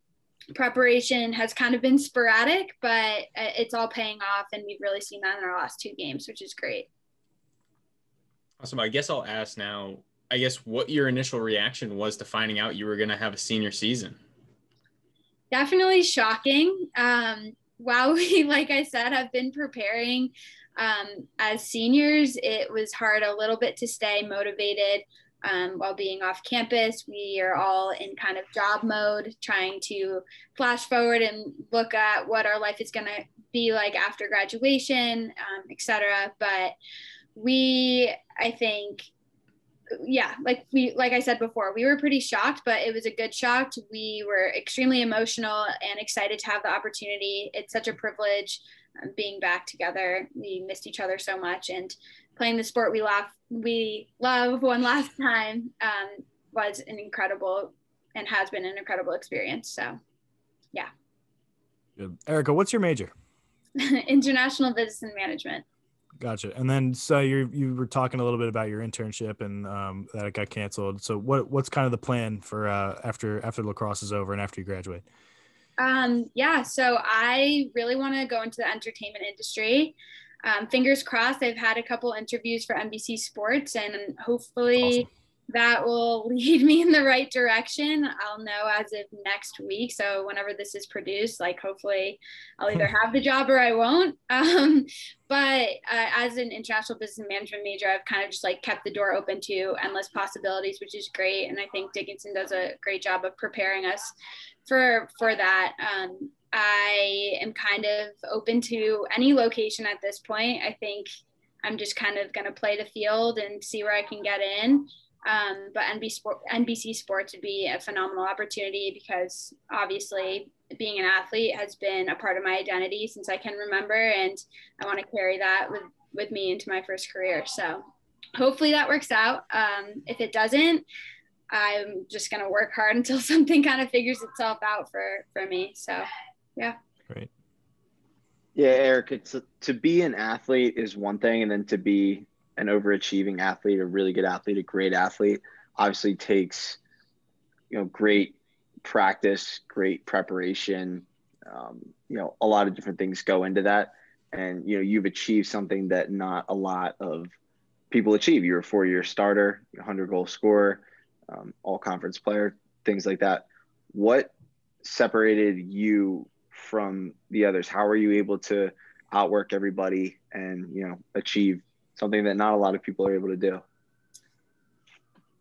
preparation 0.55 1.33
has 1.33 1.53
kind 1.53 1.75
of 1.75 1.81
been 1.81 1.98
sporadic, 1.98 2.75
but 2.81 3.21
uh, 3.38 3.51
it's 3.57 3.74
all 3.74 3.88
paying 3.88 4.19
off, 4.21 4.48
and 4.53 4.63
we've 4.65 4.81
really 4.81 5.01
seen 5.01 5.21
that 5.21 5.38
in 5.38 5.43
our 5.43 5.57
last 5.57 5.79
two 5.79 5.93
games, 5.98 6.27
which 6.27 6.41
is 6.41 6.53
great. 6.53 6.89
Awesome. 8.60 8.79
I 8.79 8.89
guess 8.89 9.10
I'll 9.10 9.25
ask 9.25 9.57
now. 9.57 9.98
I 10.29 10.38
guess 10.38 10.57
what 10.57 10.89
your 10.89 11.10
initial 11.10 11.41
reaction 11.41 11.98
was 11.98 12.15
to 12.17 12.25
finding 12.25 12.60
out 12.60 12.75
you 12.75 12.86
were 12.86 12.95
going 12.95 13.10
to 13.10 13.17
have 13.17 13.33
a 13.33 13.38
senior 13.38 13.71
season. 13.71 14.15
Definitely 15.51 16.03
shocking. 16.03 16.88
Um, 16.95 17.53
while 17.77 18.13
we, 18.13 18.43
like 18.48 18.71
I 18.71 18.83
said, 18.83 19.12
have 19.12 19.31
been 19.31 19.51
preparing 19.51 20.29
um, 20.77 21.27
as 21.38 21.67
seniors, 21.67 22.38
it 22.41 22.71
was 22.71 22.93
hard 22.93 23.24
a 23.24 23.36
little 23.36 23.57
bit 23.57 23.75
to 23.77 23.88
stay 23.88 24.21
motivated 24.21 25.03
um, 25.43 25.71
while 25.77 25.93
being 25.93 26.21
off 26.21 26.43
campus. 26.43 27.05
We 27.07 27.41
are 27.43 27.55
all 27.55 27.91
in 27.91 28.15
kind 28.15 28.38
of 28.38 28.43
job 28.53 28.83
mode, 28.83 29.36
trying 29.41 29.79
to 29.83 30.21
flash 30.55 30.86
forward 30.86 31.21
and 31.21 31.53
look 31.71 31.93
at 31.93 32.27
what 32.27 32.45
our 32.45 32.60
life 32.60 32.79
is 32.79 32.91
going 32.91 33.07
to 33.07 33.24
be 33.51 33.74
like 33.74 33.95
after 33.95 34.27
graduation, 34.27 35.25
um, 35.25 35.63
etc. 35.69 36.31
But 36.39 36.74
we, 37.36 38.13
I 38.39 38.51
think, 38.51 39.03
yeah, 40.03 40.36
like 40.43 40.65
we, 40.71 40.93
like 40.95 41.12
I 41.12 41.19
said 41.19 41.39
before, 41.39 41.74
we 41.74 41.86
were 41.86 41.98
pretty 41.98 42.19
shocked, 42.19 42.62
but 42.65 42.81
it 42.81 42.93
was 42.93 43.05
a 43.05 43.15
good 43.15 43.33
shock. 43.33 43.74
We 43.91 44.24
were 44.25 44.53
extremely 44.55 45.01
emotional 45.01 45.65
and 45.65 46.00
excited 46.00 46.39
to 46.39 46.50
have 46.50 46.63
the 46.63 46.71
opportunity. 46.71 47.50
It's 47.53 47.74
such 47.74 47.88
a 47.88 47.93
privilege 47.93 48.62
um, 49.01 49.12
being 49.17 49.39
back 49.39 49.65
together. 49.65 50.29
We 50.33 50.63
missed 50.65 50.88
each 50.88 51.00
other 51.00 51.17
so 51.17 51.38
much, 51.38 51.69
and 51.69 51.93
playing 52.41 52.57
the 52.57 52.63
sport 52.63 52.91
we 52.91 53.03
love 53.03 53.25
we 53.51 54.07
love 54.19 54.63
one 54.63 54.81
last 54.91 55.12
time 55.15 55.69
um, 55.79 56.24
was 56.51 56.79
an 56.88 56.98
incredible 56.98 57.71
and 58.15 58.27
has 58.27 58.50
been 58.50 58.65
an 58.65 58.77
incredible 58.77 59.13
experience. 59.13 59.69
So, 59.69 60.00
yeah. 60.71 60.88
Good. 61.98 62.17
Erika, 62.27 62.51
what's 62.51 62.74
your 62.74 62.79
major? 62.79 63.12
International 64.07 64.74
Business 64.74 65.03
and 65.03 65.13
Management. 65.15 65.65
Gotcha. 66.19 66.55
And 66.55 66.67
then, 66.67 66.95
so 66.95 67.19
you 67.19 67.50
you 67.53 67.75
were 67.75 67.86
talking 67.86 68.19
a 68.19 68.24
little 68.24 68.39
bit 68.39 68.48
about 68.48 68.69
your 68.69 68.81
internship 68.81 69.41
and 69.41 69.67
um, 69.67 70.07
that 70.13 70.25
it 70.25 70.33
got 70.33 70.50
canceled. 70.50 71.01
So, 71.01 71.17
what 71.17 71.50
what's 71.50 71.69
kind 71.69 71.86
of 71.86 71.91
the 71.91 71.98
plan 71.98 72.41
for 72.41 72.67
uh, 72.67 73.00
after 73.03 73.43
after 73.45 73.63
lacrosse 73.63 74.03
is 74.03 74.12
over 74.12 74.33
and 74.33 74.41
after 74.41 74.62
you 74.62 74.65
graduate? 74.65 75.03
Um, 75.77 76.25
yeah. 76.33 76.63
So, 76.63 76.98
I 77.01 77.69
really 77.74 77.95
want 77.95 78.15
to 78.15 78.25
go 78.25 78.43
into 78.43 78.57
the 78.57 78.69
entertainment 78.69 79.25
industry 79.27 79.95
um, 80.43 80.67
fingers 80.67 81.03
crossed. 81.03 81.43
I've 81.43 81.57
had 81.57 81.77
a 81.77 81.83
couple 81.83 82.13
interviews 82.13 82.65
for 82.65 82.75
NBC 82.75 83.17
Sports, 83.17 83.75
and 83.75 84.17
hopefully 84.19 85.01
awesome. 85.01 85.10
that 85.50 85.86
will 85.86 86.27
lead 86.33 86.63
me 86.63 86.81
in 86.81 86.91
the 86.91 87.03
right 87.03 87.29
direction. 87.29 88.07
I'll 88.21 88.43
know 88.43 88.69
as 88.71 88.91
of 88.93 89.05
next 89.24 89.60
week. 89.60 89.91
So 89.91 90.25
whenever 90.25 90.50
this 90.57 90.74
is 90.74 90.88
produced, 90.88 91.39
like 91.39 91.60
hopefully 91.60 92.19
I'll 92.60 92.71
either 92.71 92.88
have 93.03 93.13
the 93.13 93.21
job 93.21 93.50
or 93.50 93.60
I 93.60 93.74
won't. 93.74 94.17
Um, 94.29 94.86
but 95.27 95.69
uh, 95.89 96.10
as 96.17 96.36
an 96.36 96.51
international 96.51 97.00
business 97.00 97.25
management 97.29 97.63
major, 97.63 97.88
I've 97.88 98.03
kind 98.03 98.24
of 98.25 98.31
just 98.31 98.43
like 98.43 98.62
kept 98.63 98.83
the 98.83 98.91
door 98.91 99.13
open 99.13 99.39
to 99.43 99.75
endless 99.81 100.10
possibilities, 100.10 100.79
which 100.81 100.93
is 100.93 101.10
great. 101.13 101.48
And 101.48 101.57
I 101.57 101.67
think 101.71 101.93
Dickinson 101.93 102.33
does 102.33 102.51
a 102.51 102.74
great 102.83 103.01
job 103.01 103.24
of 103.24 103.38
preparing 103.38 103.86
us 103.86 104.01
for 104.67 105.07
for 105.17 105.36
that. 105.36 105.74
Um, 105.79 106.31
I 106.53 107.38
am 107.41 107.53
kind 107.53 107.86
of 107.86 108.10
open 108.29 108.62
to 108.62 109.05
any 109.15 109.34
location 109.34 109.86
at 109.86 110.01
this 110.01 110.20
point. 110.20 110.62
I 110.63 110.75
think 110.79 111.08
I'm 111.63 111.77
just 111.77 111.96
kind 111.96 112.17
of 112.17 112.34
going 112.34 112.46
to 112.46 112.51
play 112.51 112.77
the 112.77 112.89
field 112.89 113.38
and 113.38 113.63
see 113.63 113.84
where 113.84 113.96
I 113.96 114.03
can 114.03 114.22
get 114.22 114.41
in. 114.41 114.88
Um, 115.29 115.70
but 115.74 115.84
NBC, 115.84 116.12
Sport, 116.13 116.39
NBC 116.51 116.96
Sports 116.96 117.34
would 117.34 117.41
be 117.41 117.72
a 117.74 117.79
phenomenal 117.79 118.25
opportunity 118.25 118.91
because 118.93 119.53
obviously 119.72 120.50
being 120.79 121.00
an 121.00 121.05
athlete 121.05 121.55
has 121.55 121.75
been 121.75 122.10
a 122.10 122.15
part 122.15 122.38
of 122.38 122.43
my 122.43 122.58
identity 122.58 123.08
since 123.08 123.29
I 123.29 123.38
can 123.38 123.53
remember, 123.53 123.93
and 123.93 124.38
I 124.81 124.86
want 124.86 125.00
to 125.00 125.05
carry 125.05 125.38
that 125.38 125.67
with 125.70 125.84
with 126.13 126.31
me 126.31 126.51
into 126.51 126.70
my 126.70 126.81
first 126.86 127.12
career. 127.13 127.43
So 127.46 127.84
hopefully 128.36 128.72
that 128.72 128.89
works 128.89 129.12
out. 129.12 129.46
Um, 129.53 130.01
if 130.08 130.20
it 130.20 130.34
doesn't, 130.34 130.86
I'm 131.51 132.05
just 132.10 132.31
gonna 132.31 132.50
work 132.50 132.74
hard 132.74 132.96
until 132.98 133.20
something 133.20 133.63
kind 133.63 133.81
of 133.81 133.91
figures 133.91 134.22
itself 134.24 134.58
out 134.63 134.89
for 134.89 135.25
for 135.34 135.46
me. 135.46 135.74
So 135.75 136.01
yeah. 136.55 136.74
Great. 137.08 137.29
Yeah, 138.53 138.70
Eric, 138.70 139.12
it's 139.12 139.36
to 139.62 139.74
be 139.74 140.01
an 140.01 140.15
athlete 140.15 140.75
is 140.77 140.96
one 140.96 141.20
thing, 141.20 141.41
and 141.41 141.51
then 141.51 141.65
to 141.65 141.77
be 141.77 142.25
an 142.58 142.67
overachieving 142.67 143.39
athlete, 143.39 143.79
a 143.79 143.86
really 143.86 144.13
good 144.13 144.25
athlete, 144.25 144.58
a 144.58 144.63
great 144.63 144.93
athlete, 144.93 145.41
obviously 145.77 146.15
takes 146.15 146.77
you 147.70 147.79
know 147.79 147.86
great 147.86 148.36
practice, 148.84 149.62
great 149.67 150.05
preparation. 150.05 151.05
Um, 151.51 151.79
you 152.10 152.17
know, 152.17 152.36
a 152.41 152.46
lot 152.46 152.67
of 152.67 152.75
different 152.75 153.00
things 153.00 153.22
go 153.22 153.46
into 153.46 153.63
that, 153.63 153.93
and 154.34 154.67
you 154.67 154.77
know 154.77 154.81
you've 154.81 155.05
achieved 155.05 155.48
something 155.48 155.89
that 155.89 156.12
not 156.12 156.46
a 156.50 156.53
lot 156.53 156.96
of 157.00 157.27
people 157.89 158.13
achieve. 158.13 158.43
You're 158.43 158.60
a 158.60 158.63
four-year 158.63 159.03
starter, 159.03 159.62
100 159.75 160.08
goal 160.08 160.27
scorer, 160.27 160.81
um, 161.29 161.53
all 161.63 161.77
conference 161.77 162.20
player, 162.20 162.55
things 162.84 163.05
like 163.05 163.20
that. 163.20 163.48
What 163.93 164.34
separated 164.84 165.60
you 165.60 166.27
from 166.62 167.13
the 167.30 167.46
others? 167.46 167.68
How 167.68 167.86
are 167.86 167.96
you 167.96 168.13
able 168.13 168.38
to 168.39 168.72
outwork 169.12 169.51
everybody 169.53 170.18
and 170.32 170.74
you 170.74 170.88
know 170.88 170.98
achieve 171.15 171.62
something 171.96 172.24
that 172.24 172.38
not 172.38 172.53
a 172.53 172.58
lot 172.58 172.75
of 172.75 172.82
people 172.82 173.08
are 173.08 173.15
able 173.15 173.30
to 173.30 173.36
do? 173.36 173.62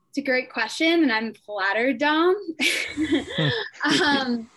It's 0.09 0.19
a 0.19 0.23
great 0.23 0.51
question, 0.53 1.05
and 1.05 1.13
I'm 1.13 1.35
flattered, 1.35 1.99
Dom. 1.99 2.35
um, 4.03 4.51